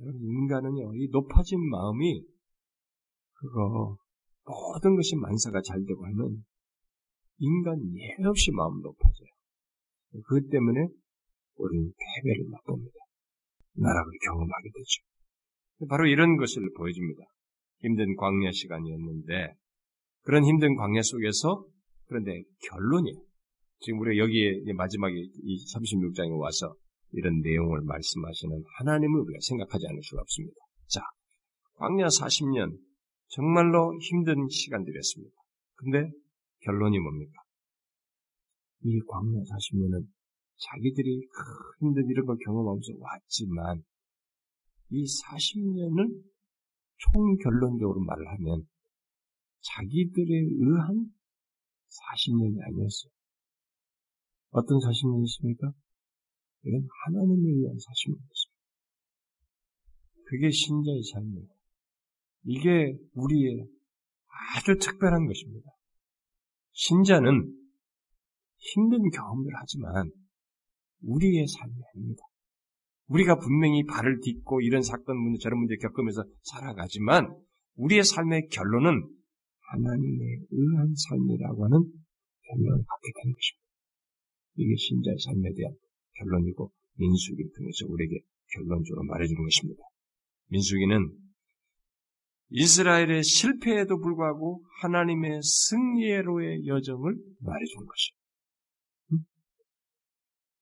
[0.01, 2.23] 여러분 인간은요 이 높아진 마음이
[3.35, 3.97] 그거
[4.45, 6.45] 모든 것이 만사가 잘 되고 하면
[7.39, 9.29] 인간 예 없이 마음 높아져요.
[10.25, 10.89] 그것 때문에
[11.57, 12.95] 우리는 패배를 맛봅니다.
[13.75, 15.89] 나락을 경험하게 되죠.
[15.89, 17.23] 바로 이런 것을 보여줍니다.
[17.81, 19.55] 힘든 광야 시간이었는데
[20.23, 21.67] 그런 힘든 광야 속에서
[22.07, 23.13] 그런데 결론이
[23.81, 26.75] 지금 우리가 여기에 마지막에 이 36장에 와서
[27.13, 30.57] 이런 내용을 말씀하시는 하나님을 우리가 생각하지 않을 수가 없습니다.
[30.89, 31.01] 자,
[31.75, 32.79] 광야 40년
[33.29, 35.35] 정말로 힘든 시간들이었습니다.
[35.75, 36.11] 근데
[36.61, 37.43] 결론이 뭡니까?
[38.83, 40.07] 이 광야 40년은
[40.59, 41.21] 자기들이
[41.81, 43.83] 힘든 이런 걸 경험하면서 왔지만
[44.91, 46.23] 이 40년을
[46.99, 48.67] 총 결론적으로 말을 하면
[49.61, 51.13] 자기들에 의한
[51.97, 53.13] 40년이 아니었어요.
[54.51, 55.73] 어떤 40년이십니까?
[56.65, 58.57] 이건 하나님에 의한 40년이었습니다.
[60.29, 61.47] 그게 신자의 삶이에요.
[62.45, 63.67] 이게 우리의
[64.57, 65.71] 아주 특별한 것입니다.
[66.73, 67.53] 신자는
[68.59, 70.11] 힘든 경험을 하지만
[71.03, 72.23] 우리의 삶이 아닙니다.
[73.09, 77.37] 우리가 분명히 발을 딛고 이런 사건 문제 저런 문제 겪으면서 살아가지만
[77.77, 79.09] 우리의 삶의 결론은
[79.69, 81.79] 하나님에 의한 삶이라고 하는
[82.47, 83.67] 결론을 갖게 되는 것입니다.
[84.57, 85.75] 이게 신자의 삶에 대한
[86.19, 88.21] 결론이고 민수기를 통해서 우리에게
[88.55, 89.83] 결론적으로 말해주는 것입니다.
[90.49, 91.11] 민수기는
[92.51, 98.17] 이스라엘의 실패에도 불구하고 하나님의 승리로의 여정을 말해주는 것이에요.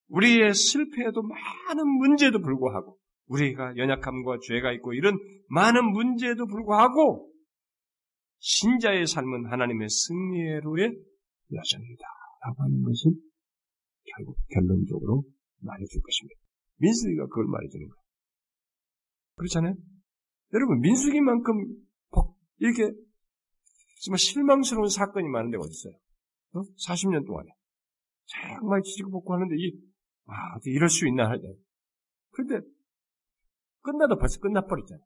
[0.08, 7.30] 우리의 실패에도 많은 문제도 불구하고 우리가 연약함과 죄가 있고 이런 많은 문제에도 불구하고
[8.46, 10.92] 신자의 삶은 하나님의 승리로의
[11.50, 12.04] 여정이다.
[12.42, 13.12] 라고 하는 것을
[14.04, 15.24] 결국 결론적으로
[15.60, 16.40] 말해줄 것입니다.
[16.76, 18.02] 민수기가 그걸 말해주는 거예요.
[19.36, 19.74] 그렇잖아요?
[20.52, 21.54] 여러분, 민수기만큼
[22.58, 22.92] 이렇게
[24.04, 25.94] 정말 실망스러운 사건이 많은 데가 어딨어요?
[26.52, 26.60] 어?
[26.86, 27.48] 40년 동안에.
[28.26, 29.72] 정말 지지고 볶고 하는데, 이,
[30.26, 31.48] 아, 이럴 수 있나 할 때.
[32.32, 32.66] 그런데,
[33.80, 35.02] 끝나도 벌써 끝나버렸잖아요.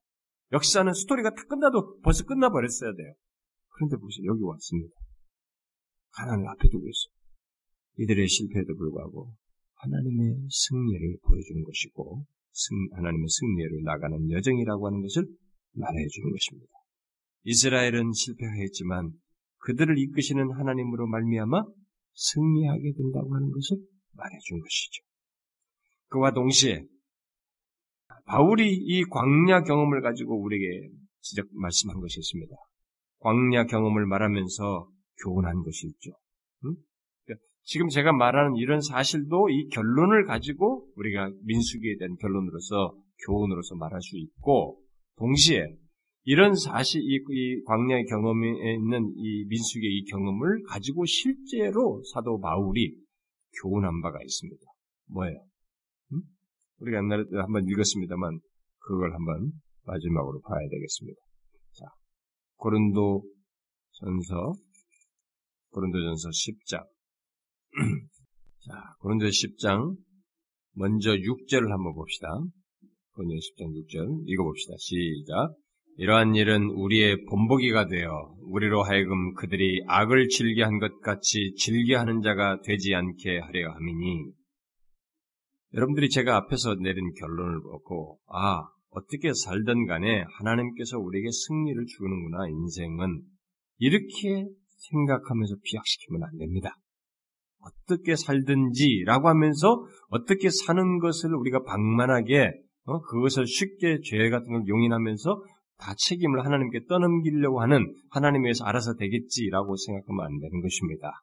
[0.52, 3.14] 역사는 스토리가 다 끝나도 벌써 끝나버렸어야 돼요.
[3.78, 4.26] 그런데 보세요.
[4.26, 4.94] 여기 왔습니다.
[6.10, 7.14] 가난을 앞에 두고 있어요.
[7.98, 9.32] 이들의 실패에도 불구하고
[9.74, 15.22] 하나님의 승리를 보여주는 것이고 승, 하나님의 승리를 나가는 여정이라고 하는 것을
[15.74, 16.72] 말해 주는 것입니다.
[17.44, 19.12] 이스라엘은 실패하였지만
[19.58, 21.62] 그들을 이끄시는 하나님으로 말미암아
[22.14, 23.76] 승리하게 된다고 하는 것을
[24.14, 25.04] 말해 준 것이죠.
[26.08, 26.84] 그와 동시에
[28.26, 30.88] 바울이 이 광야 경험을 가지고 우리에게
[31.20, 32.56] 지적 말씀한 것이 있습니다.
[33.20, 34.88] 광야 경험을 말하면서
[35.24, 36.12] 교훈한 것이 있죠.
[36.64, 36.76] 응?
[37.62, 42.96] 지금 제가 말하는 이런 사실도 이 결론을 가지고 우리가 민수기에 대한 결론으로서
[43.26, 44.80] 교훈으로서 말할 수 있고
[45.18, 45.76] 동시에
[46.24, 52.96] 이런 사실 이, 이 광야의 경험에 있는 이 민수기의 이 경험을 가지고 실제로 사도 바울이
[53.60, 54.62] 교훈한 바가 있습니다.
[55.10, 55.38] 뭐예요?
[56.12, 56.22] 음?
[56.80, 58.40] 우리가 옛날에 한번 읽었습니다만
[58.78, 59.52] 그걸 한번
[59.84, 61.20] 마지막으로 봐야 되겠습니다.
[62.58, 63.22] 자, 고른도
[63.92, 64.52] 전서
[65.70, 66.84] 고른도전서 10장
[68.66, 69.96] 자, 고린도 10장
[70.74, 72.28] 먼저 6절을 한번 봅시다.
[73.12, 74.74] 고린도 10장 6절 읽어봅시다.
[74.78, 75.54] 시작.
[75.96, 82.94] 이러한 일은 우리의 본보기가 되어 우리로 하여금 그들이 악을 즐겨한 것 같이 즐겨하는 자가 되지
[82.94, 84.32] 않게 하려 함이니
[85.74, 88.62] 여러분들이 제가 앞에서 내린 결론을 보고 아
[88.98, 93.22] 어떻게 살든 간에 하나님께서 우리에게 승리를 주는구나 인생은
[93.78, 94.48] 이렇게
[94.90, 96.76] 생각하면서 비약시키면 안 됩니다.
[97.60, 102.52] 어떻게 살든지라고 하면서 어떻게 사는 것을 우리가 방만하게
[102.84, 103.00] 어?
[103.02, 105.42] 그것을 쉽게 죄 같은 걸 용인하면서
[105.78, 111.22] 다 책임을 하나님께 떠넘기려고 하는 하나님에서 알아서 되겠지라고 생각하면 안 되는 것입니다.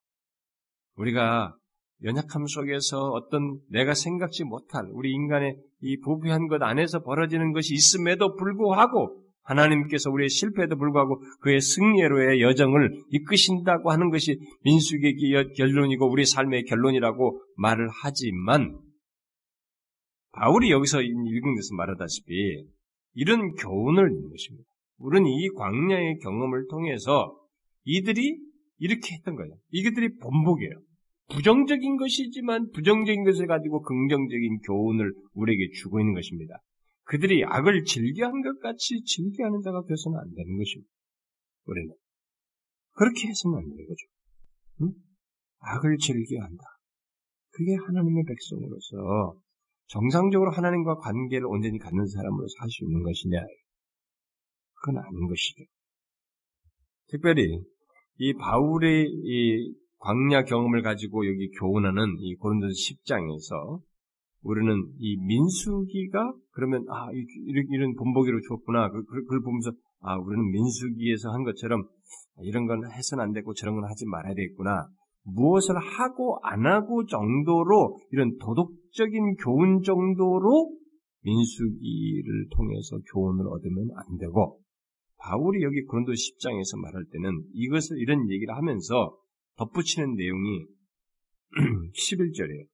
[0.96, 1.56] 우리가
[2.04, 8.36] 연약함 속에서 어떤 내가 생각지 못할 우리 인간의 이 부패한 것 안에서 벌어지는 것이 있음에도
[8.36, 16.64] 불구하고 하나님께서 우리의 실패에도 불구하고 그의 승리로의 여정을 이끄신다고 하는 것이 민수기의 결론이고 우리 삶의
[16.64, 18.80] 결론이라고 말을 하지만
[20.32, 22.66] 바울이 여기서 읽은 데서 말하다시피
[23.14, 24.68] 이런 교훈을 읽는 것입니다.
[24.98, 27.39] 우리는 이 광야의 경험을 통해서
[27.86, 28.38] 이들이
[28.80, 29.54] 이렇게 했던 거예요.
[29.72, 30.74] 이것들이 본복이에요.
[31.30, 36.56] 부정적인 것이지만 부정적인 것을 가지고 긍정적인 교훈을 우리에게 주고 있는 것입니다.
[37.06, 40.92] 그들이 악을 즐겨한 것 같이 즐겨하는 자가 되어서는 안 되는 것입니다.
[41.66, 41.94] 우리는.
[42.94, 44.08] 그렇게 해서는 안 되는 거죠.
[44.82, 44.94] 응?
[45.60, 46.64] 악을 즐겨한다.
[47.52, 49.40] 그게 하나님의 백성으로서
[49.88, 53.40] 정상적으로 하나님과 관계를 온전히 갖는 사람으로 살 수 있는 것이냐?
[54.82, 55.64] 그건 아닌 것이죠.
[57.08, 57.62] 특별히
[58.18, 63.80] 이 바울의 이 광야 경험을 가지고 여기 교훈하는 이 고린도서 10장에서
[64.43, 68.91] 우리는 이 민수기가 그러면 아 이런, 본보기로 줬구나.
[68.91, 71.88] 그, 그, 그걸 보면서 아 우리는 민수기에서 한 것처럼
[72.43, 74.88] 이런 건 해서는 안 되고 저런 건 하지 말아야 되겠구나.
[75.24, 80.72] 무엇을 하고 안 하고 정도로 이런 도덕적인 교훈 정도로
[81.24, 84.60] 민수기를 통해서 교훈을 얻으면 안 되고
[85.18, 89.18] 바울이 여기 고린도 10장에서 말할 때는 이것을 이런 얘기를 하면서
[89.58, 90.66] 덧붙이는 내용이
[91.93, 92.68] 11절이에요.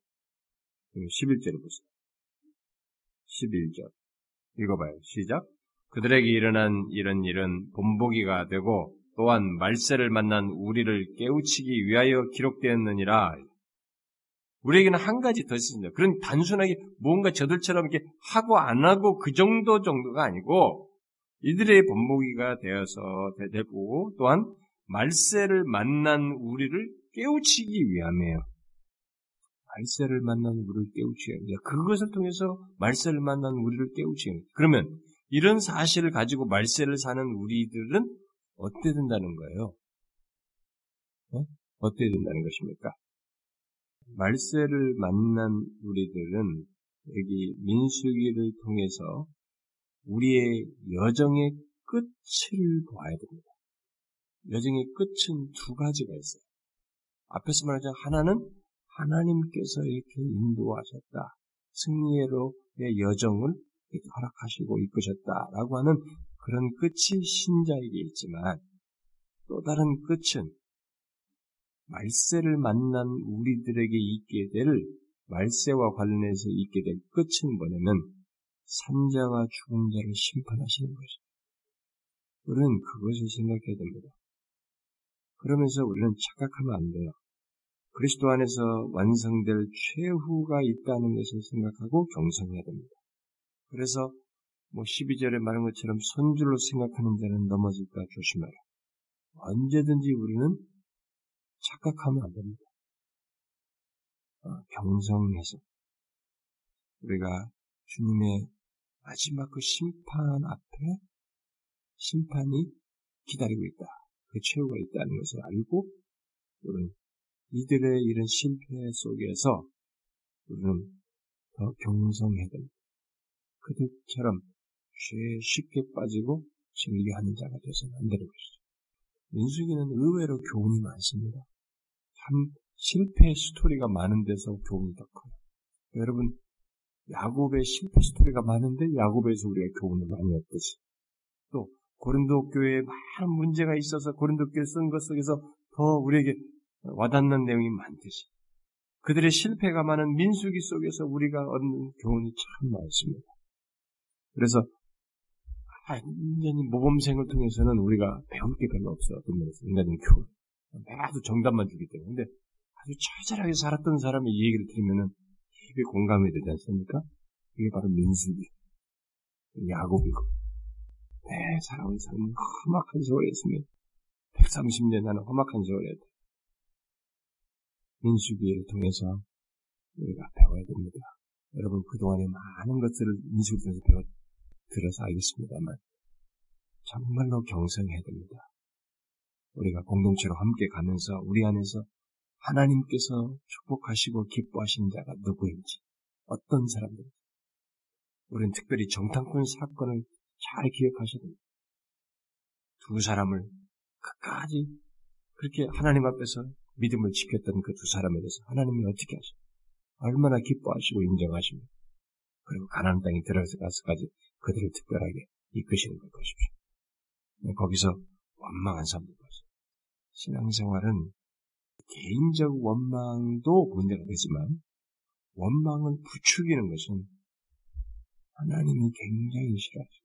[0.96, 1.88] 11절을 보세요.
[3.28, 3.92] 11절.
[4.58, 4.98] 읽어봐요.
[5.02, 5.46] 시작.
[5.90, 13.36] 그들에게 일어난 이런 일은 본보기가 되고 또한 말세를 만난 우리를 깨우치기 위하여 기록되었느니라.
[14.64, 15.94] 우리에게는 한 가지 더 있습니다.
[15.94, 20.90] 그런 단순하게 뭔가 저들처럼 이렇게 하고 안 하고 그 정도 정도가 아니고
[21.42, 23.02] 이들의 본보기가 되어서
[23.52, 24.46] 되고 또한
[24.92, 28.40] 말세를 만난 우리를 깨우치기 위함이에요.
[29.68, 31.62] 말세를 만난 우리를 깨우치기 위함.
[31.64, 34.46] 그것을 통해서 말세를 만난 우리를 깨우치기 위함.
[34.54, 38.18] 그러면 이런 사실을 가지고 말세를 사는 우리들은
[38.58, 39.74] 어떻게 된다는 거예요?
[41.34, 41.40] 네?
[41.80, 42.92] 어떻게 된다는 것입니까?
[44.18, 46.66] 말세를 만난 우리들은
[47.08, 49.26] 여기 민수기를 통해서
[50.06, 51.52] 우리의 여정의
[51.86, 53.51] 끝을 보아야 됩니다.
[54.50, 56.42] 여정의 끝은 두 가지가 있어요.
[57.30, 58.50] 앞에서 말하자 하나는
[58.98, 61.36] 하나님께서 이렇게 인도하셨다.
[61.74, 63.54] 승리로 의 여정을
[63.92, 66.00] 이렇게 허락하시고 이끄셨다라고 하는
[66.38, 68.60] 그런 끝이 신자에게 있지만
[69.48, 70.50] 또 다른 끝은
[71.88, 74.66] 말세를 만난 우리들에게 있게 될
[75.28, 78.16] 말세와 관련해서 있게 될 끝은 뭐냐면
[78.66, 81.32] 산자와 죽은 자를 심판하시는 것입니다.
[82.46, 84.10] 우리는 그것을 생각해야 됩니다.
[85.42, 87.12] 그러면서 우리는 착각하면 안 돼요.
[87.94, 88.62] 그리스도 안에서
[88.94, 92.96] 완성될 최후가 있다는 것을 생각하고 경성해야 됩니다.
[93.70, 94.14] 그래서
[94.74, 98.54] 뭐 12절에 말한 것처럼 손줄로 생각하는 자는 넘어질까 조심하라.
[99.34, 100.58] 언제든지 우리는
[101.60, 102.64] 착각하면 안 됩니다.
[104.44, 105.58] 어, 경성해서
[107.04, 107.50] 우리가
[107.88, 108.48] 주님의
[109.04, 110.98] 마지막 그 심판 앞에
[111.98, 112.72] 심판이
[113.26, 114.01] 기다리고 있다.
[114.32, 115.88] 그 최후가 있다는 것을 알고
[116.64, 116.94] 우리는
[117.52, 119.68] 이들의 이런 실패 속에서
[120.48, 121.02] 우리는
[121.58, 122.74] 더 경성해야 됩니다.
[123.60, 128.62] 그들처럼 죄에 쉽게 빠지고 즐겨하는 자가 되서는 안 되는 것이죠.
[129.34, 131.40] 민수기는 의외로 교훈이 많습니다.
[132.16, 135.34] 참 실패 스토리가 많은 데서 교훈이 더 커요.
[135.96, 136.38] 여러분,
[137.12, 140.78] 야곱의 실패 스토리가 많은데 야곱에서 우리가 교훈을 많이 얻듯이
[141.52, 141.70] 또
[142.02, 145.38] 고린도 교회에 많은 문제가 있어서 고린도 교회 쓴 것 속에서
[145.78, 146.34] 더 우리에게
[146.84, 148.26] 와닿는 내용이 많듯이
[149.02, 153.26] 그들의 실패가 많은 민수기 속에서 우리가 얻는 교훈이 참 많습니다.
[154.34, 154.66] 그래서
[155.90, 159.18] 완전히 모범생을 통해서는 우리가 배울 게 별로 없어요.
[159.18, 160.26] 어떤 면에서 인간적인 교훈.
[160.74, 162.16] 매도 정답만 주기 때문에.
[162.16, 165.10] 근데 아주 처절하게 살았던 사람의 이 얘기를 들으면은
[165.52, 167.02] 깊이 공감이 되지 않습니까?
[167.58, 168.50] 이게 바로 민수기,
[169.68, 170.41] 야곱이고,
[171.28, 172.34] 내 살아온 삶은
[172.66, 173.66] 험악한 세월이었으면
[174.34, 176.06] 130년 하는 험악한 세월이었다.
[178.04, 179.22] 민수기를 통해서
[179.98, 181.00] 우리가 배워야 됩니다.
[181.56, 184.02] 여러분 그동안에 많은 것들을 민수기 통해서 배워
[184.70, 185.76] 들어서 알겠습니다만
[186.84, 188.36] 정말로 경성해야 됩니다.
[189.54, 191.84] 우리가 공동체로 함께 가면서 우리 안에서
[192.40, 195.80] 하나님께서 축복하시고 기뻐하시는 자가 누구인지
[196.26, 197.12] 어떤 사람들인지
[198.30, 200.04] 우리는 특별히 정탐꾼 사건을
[200.42, 201.42] 잘 기억하셔야 됩니다.
[202.88, 203.44] 두 사람을
[204.00, 204.68] 끝까지
[205.36, 206.44] 그렇게 하나님 앞에서
[206.76, 209.42] 믿음을 지켰던 그 두 사람에 대해서 하나님이 어떻게 하십니까?
[210.00, 211.68] 얼마나 기뻐하시고 인정하십니까?
[212.44, 216.50] 그리고 가나안 땅에 들어가서까지 그들을 특별하게 이끄시는 것 것입시오.
[217.44, 217.96] 네, 거기서
[218.38, 219.44] 원망한 사람들 것이
[220.14, 221.12] 신앙생활은
[221.94, 224.62] 개인적 원망도 문제가 되지만
[225.36, 227.08] 원망을 부추기는 것은
[228.34, 230.01] 하나님이 굉장히 싫어하죠.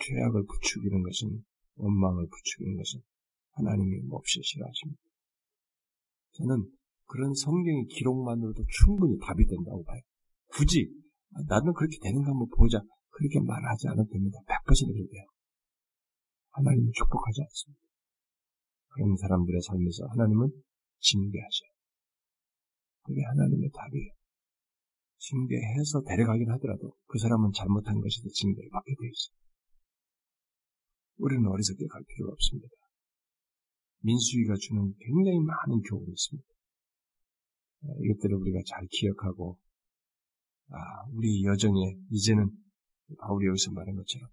[0.00, 1.44] 죄악을 부추기는 것은
[1.76, 3.00] 원망을 부추기는 것은
[3.52, 5.02] 하나님이 몹시 싫어하십니다.
[6.32, 6.70] 저는
[7.06, 10.00] 그런 성경의 기록만으로도 충분히 답이 된다고 봐요.
[10.48, 10.88] 굳이
[11.48, 12.80] 나는 그렇게 되는가 한번 보자.
[13.10, 14.38] 그렇게 말하지 않아도 됩니다.
[14.46, 15.26] 100% 그래요.
[16.50, 17.82] 하나님은 축복하지 않습니다.
[18.88, 20.50] 그런 사람들의 삶에서 하나님은
[21.00, 21.70] 징계하셔요.
[23.02, 24.12] 그게 하나님의 답이에요.
[25.18, 29.47] 징계해서 데려가긴 하더라도 그 사람은 잘못한 것이든 징계를 받게 되어 있어요.
[31.18, 32.68] 우리는 어리석게 갈 필요가 없습니다.
[34.02, 36.48] 민수기가 주는 굉장히 많은 교훈이 있습니다.
[38.04, 39.58] 이것들을 우리가 잘 기억하고
[40.70, 40.76] 아,
[41.12, 42.50] 우리 여정에 이제는
[43.20, 44.28] 바울이 여기서 말한 것처럼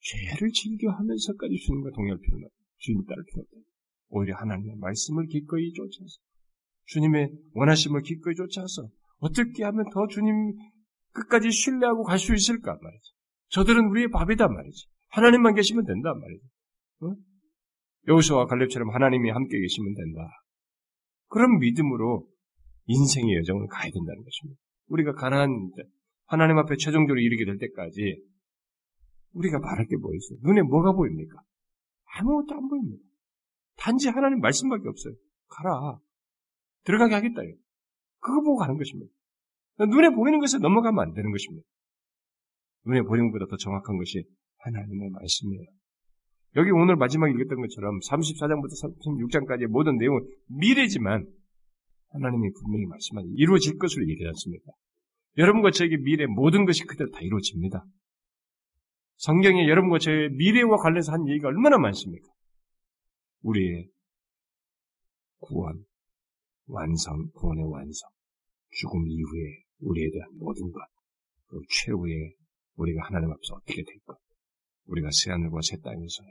[0.00, 2.48] 죄를 즐겨하면서까지 주님과 동의할 필요는.
[2.78, 3.56] 주님 따를 필요 없다.
[4.08, 6.18] 오히려 하나님의 말씀을 기꺼이 쫓아서
[6.86, 10.56] 주님의 원하심을 기꺼이 쫓아서 어떻게 하면 더 주님
[11.12, 13.12] 끝까지 신뢰하고 갈 수 있을까 말이지.
[13.48, 14.86] 저들은 우리의 밥이다 말이지.
[15.10, 16.44] 하나님만 계시면 된다 말이지.
[17.02, 17.14] 어?
[18.08, 20.28] 여호수와 갈렙처럼 하나님이 함께 계시면 된다.
[21.28, 22.26] 그런 믿음으로
[22.86, 24.60] 인생의 여정을 가야 된다는 것입니다.
[24.88, 25.70] 우리가 가난한
[26.26, 28.22] 하나님 앞에 최종적으로 이르게 될 때까지
[29.32, 30.38] 우리가 바랄 게뭐 있어요?
[30.42, 31.40] 눈에 뭐가 보입니까?
[32.16, 33.02] 아무것도 안 보입니다.
[33.76, 35.14] 단지 하나님 말씀밖에 없어요.
[35.48, 35.98] 가라.
[36.84, 37.42] 들어가게 하겠다.
[38.20, 39.12] 그거 보고 가는 것입니다.
[39.78, 41.66] 눈에 보이는 것에 넘어가면 안 되는 것입니다.
[42.86, 44.24] 눈에 보이는 것보다 더 정확한 것이
[44.60, 45.66] 하나님의 말씀이에요.
[46.56, 51.26] 여기 오늘 마지막에 읽었던 것처럼 34장부터 36장까지의 모든 내용은 미래지만
[52.08, 54.72] 하나님이 분명히 말씀하니 이루어질 것으로 얘기하지 않습니까?
[55.38, 57.84] 여러분과 저에게 미래 모든 것이 그대로 다 이루어집니다.
[59.16, 62.26] 성경에 여러분과 저의 미래와 관련해서 한 얘기가 얼마나 많습니까?
[63.42, 63.88] 우리의
[65.38, 65.84] 구원,
[66.66, 68.08] 완성, 구원의 완성,
[68.70, 70.80] 죽음 이후에 우리에 대한 모든 것,
[71.46, 72.34] 그 최후의
[72.76, 74.18] 우리가 하나님 앞에서 어떻게 될 것,
[74.86, 76.22] 우리가 새하늘과 새 땅에서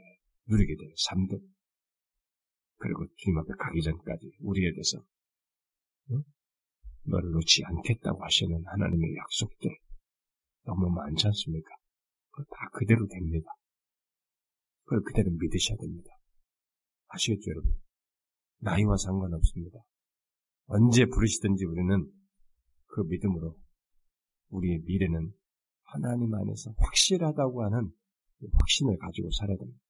[0.46, 1.38] 누리게 될 삶들,
[2.76, 5.04] 그리고 주님 앞에 가기 전까지 우리에 대해서
[6.10, 6.22] 응?
[7.04, 9.70] 너를 놓지 않겠다고 하시는 하나님의 약속들
[10.64, 11.68] 너무 많지 않습니까?
[12.48, 13.50] 다 그대로 됩니다.
[14.84, 16.10] 그걸 그대로 믿으셔야 됩니다.
[17.08, 17.80] 아시겠죠, 여러분?
[18.60, 19.78] 나이와 상관없습니다.
[20.66, 22.10] 언제 부르시든지 우리는
[22.86, 23.58] 그 믿음으로
[24.48, 25.32] 우리의 미래는
[25.82, 27.92] 하나님 안에서 확실하다고 하는
[28.52, 29.80] 확신을 가지고 살아야 됩니다.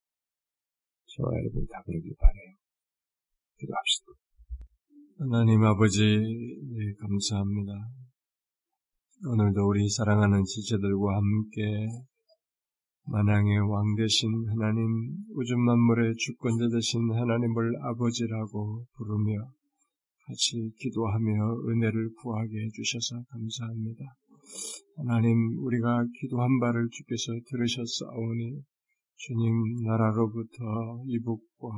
[1.07, 2.55] 저와 여러분이 다 그러길 바래요.
[3.59, 4.07] 기도합시다.
[5.21, 7.73] 하나님 아버지 네, 감사합니다.
[9.27, 11.61] 오늘도 우리 사랑하는 지체들과 함께
[13.05, 19.51] 만왕의 왕 되신 하나님, 우주 만물의 주권자 되신 하나님을 아버지라고 부르며
[20.27, 24.05] 같이 기도하며 은혜를 구하게 해주셔서 감사합니다.
[24.97, 28.63] 하나님, 우리가 기도한 바를 주께서 들으셨사오니
[29.17, 31.69] 주님 나라로부터 이북과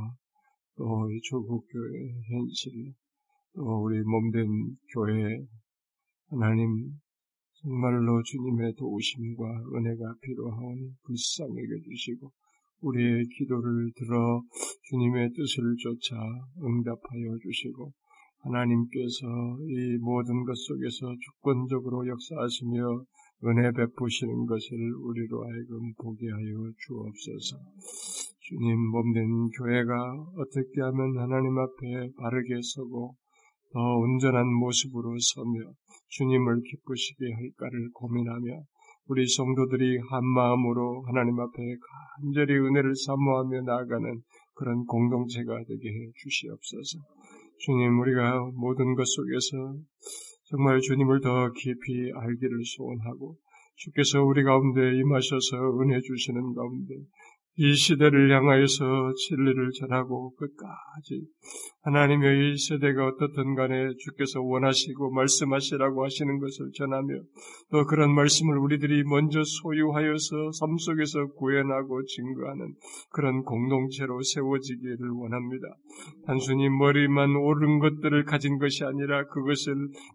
[0.77, 2.95] 또 조국 교회 현실,
[3.55, 4.47] 또 우리 몸된
[4.95, 5.39] 교회
[6.31, 6.99] 하나님
[7.63, 9.45] 정말로 주님의 도우심과
[9.75, 12.33] 은혜가 필요하오니 불쌍히 여겨주시고
[12.81, 14.43] 우리의 기도를 들어
[14.89, 16.17] 주님의 뜻을 쫓아
[16.59, 17.93] 응답하여 주시고
[18.43, 19.27] 하나님께서
[19.69, 23.05] 이 모든 것 속에서 주권적으로 역사하시며
[23.45, 27.57] 은혜 베푸시는 것을 우리로 하여금 보게 하여 주옵소서.
[28.41, 29.93] 주님 몸된 교회가
[30.37, 33.17] 어떻게 하면 하나님 앞에 바르게 서고
[33.73, 35.73] 더 온전한 모습으로 서며
[36.09, 38.63] 주님을 기쁘시게 할까를 고민하며
[39.09, 41.59] 우리 성도들이 한 마음으로 하나님 앞에
[42.21, 44.23] 간절히 은혜를 사모하며 나아가는
[44.55, 46.99] 그런 공동체가 되게 해 주시옵소서.
[47.65, 49.77] 주님, 우리가 모든 것 속에서
[50.51, 53.37] 정말 주님을 더 깊이 알기를 소원하고
[53.77, 56.95] 주께서 우리 가운데 임하셔서 은혜 주시는 가운데
[57.57, 61.27] 이 시대를 향하여서 진리를 전하고 끝까지
[61.83, 67.15] 하나님의 이 세대가 어떻든 간에 주께서 원하시고 말씀하시라고 하시는 것을 전하며
[67.71, 72.75] 또 그런 말씀을 우리들이 먼저 소유하여서 삶 속에서 구현하고 증거하는
[73.11, 75.67] 그런 공동체로 세워지기를 원합니다.
[76.25, 79.75] 단순히 머리만 옳은 것들을 가진 것이 아니라 그것을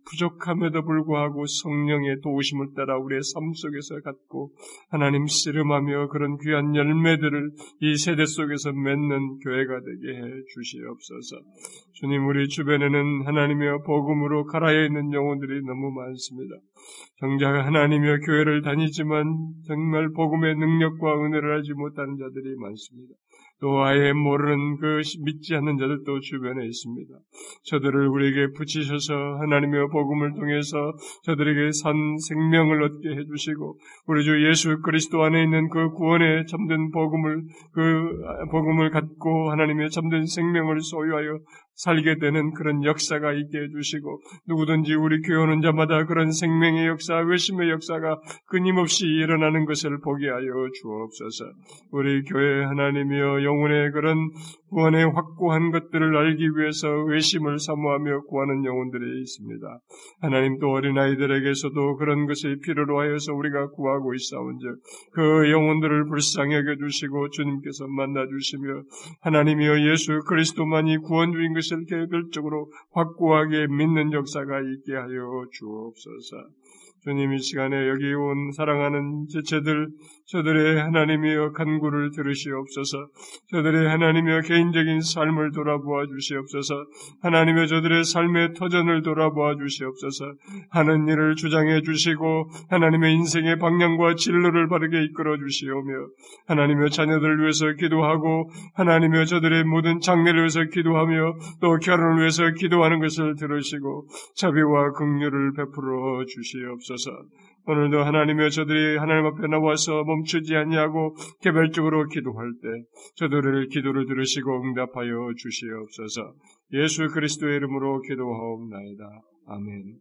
[0.09, 4.51] 부족함에도 불구하고 성령의 도우심을 따라 우리의 삶 속에서 갖고
[4.89, 11.37] 하나님 씨름하며 그런 귀한 열매들 을 이 세대 속에서 맺는 교회가 되게 해 주시옵소서.
[11.93, 16.55] 주님, 우리 주변에는 하나님의 복음으로 갈아야 있는 영혼들이 너무 많습니다.
[17.19, 19.25] 정작 하나님의 교회를 다니지만
[19.67, 23.13] 정말 복음의 능력과 은혜를 하지 못하는 자들이 많습니다.
[23.59, 27.13] 또 아예 모르는 그 믿지 않는 자들도 주변에 있습니다.
[27.63, 30.93] 저들을 우리에게 붙이셔서 하나님의 복음을 통해서
[31.23, 31.93] 저들에게 산
[32.27, 37.43] 생명을 얻게 해주시고 우리 주 예수 그리스도 안에 있는 그 구원의 참된 복음을
[37.73, 38.09] 그
[38.51, 41.39] 복음을 갖고 하나님의 참된 생명을 소유하여
[41.77, 47.69] 살게 되는 그런 역사가 있게 해주시고 누구든지 우리 교회 오는 자마다 그런 생명의 역사, 외심의
[47.69, 50.41] 역사가 끊임없이 일어나는 것을 보게 하여
[50.81, 51.45] 주옵소서.
[51.91, 54.17] 우리 교회 하나님이여 영혼의 그런
[54.69, 59.79] 구원의 확고한 것들을 알기 위해서 외심을 사모하며 구하는 영혼들이 있습니다.
[60.21, 64.81] 하나님 또 어린아이들에게서도 그런 것을 필요로 하여서 우리가 구하고 있사온즉
[65.13, 68.81] 그 영혼들을 불쌍히 여겨주시고 주님께서 만나주시며
[69.21, 76.47] 하나님이여 예수 그리스도만이 구원주인 것을 개별적으로 확고하게 믿는 역사가 있게 하여 주옵소서.
[77.07, 79.87] 주님 이 시간에 여기 온 사랑하는 지체들
[80.25, 83.07] 저들의 하나님이여 간구를 들으시옵소서.
[83.49, 86.75] 저들의 하나님이여 개인적인 삶을 돌아보아 주시옵소서.
[87.21, 90.33] 하나님의 저들의 삶의 터전을 돌아보아 주시옵소서.
[90.69, 95.93] 하는 일을 주장해 주시고 하나님의 인생의 방향과 진로를 바르게 이끌어 주시오며
[96.47, 103.35] 하나님의 자녀들을 위해서 기도하고 하나님의 저들의 모든 장례를 위해서 기도하며 또 결혼을 위해서 기도하는 것을
[103.35, 106.96] 들으시고 자비와 긍휼을 베풀어 주시옵소서
[107.65, 112.67] 오늘도 하나님의 저들이 하나님 앞에 나와서 멈추지 아니하고 개별적으로 기도할 때
[113.15, 116.33] 저들을 기도를 들으시고 응답하여 주시옵소서
[116.73, 119.03] 예수 그리스도의 이름으로 기도하옵나이다.
[119.47, 119.99] 아멘.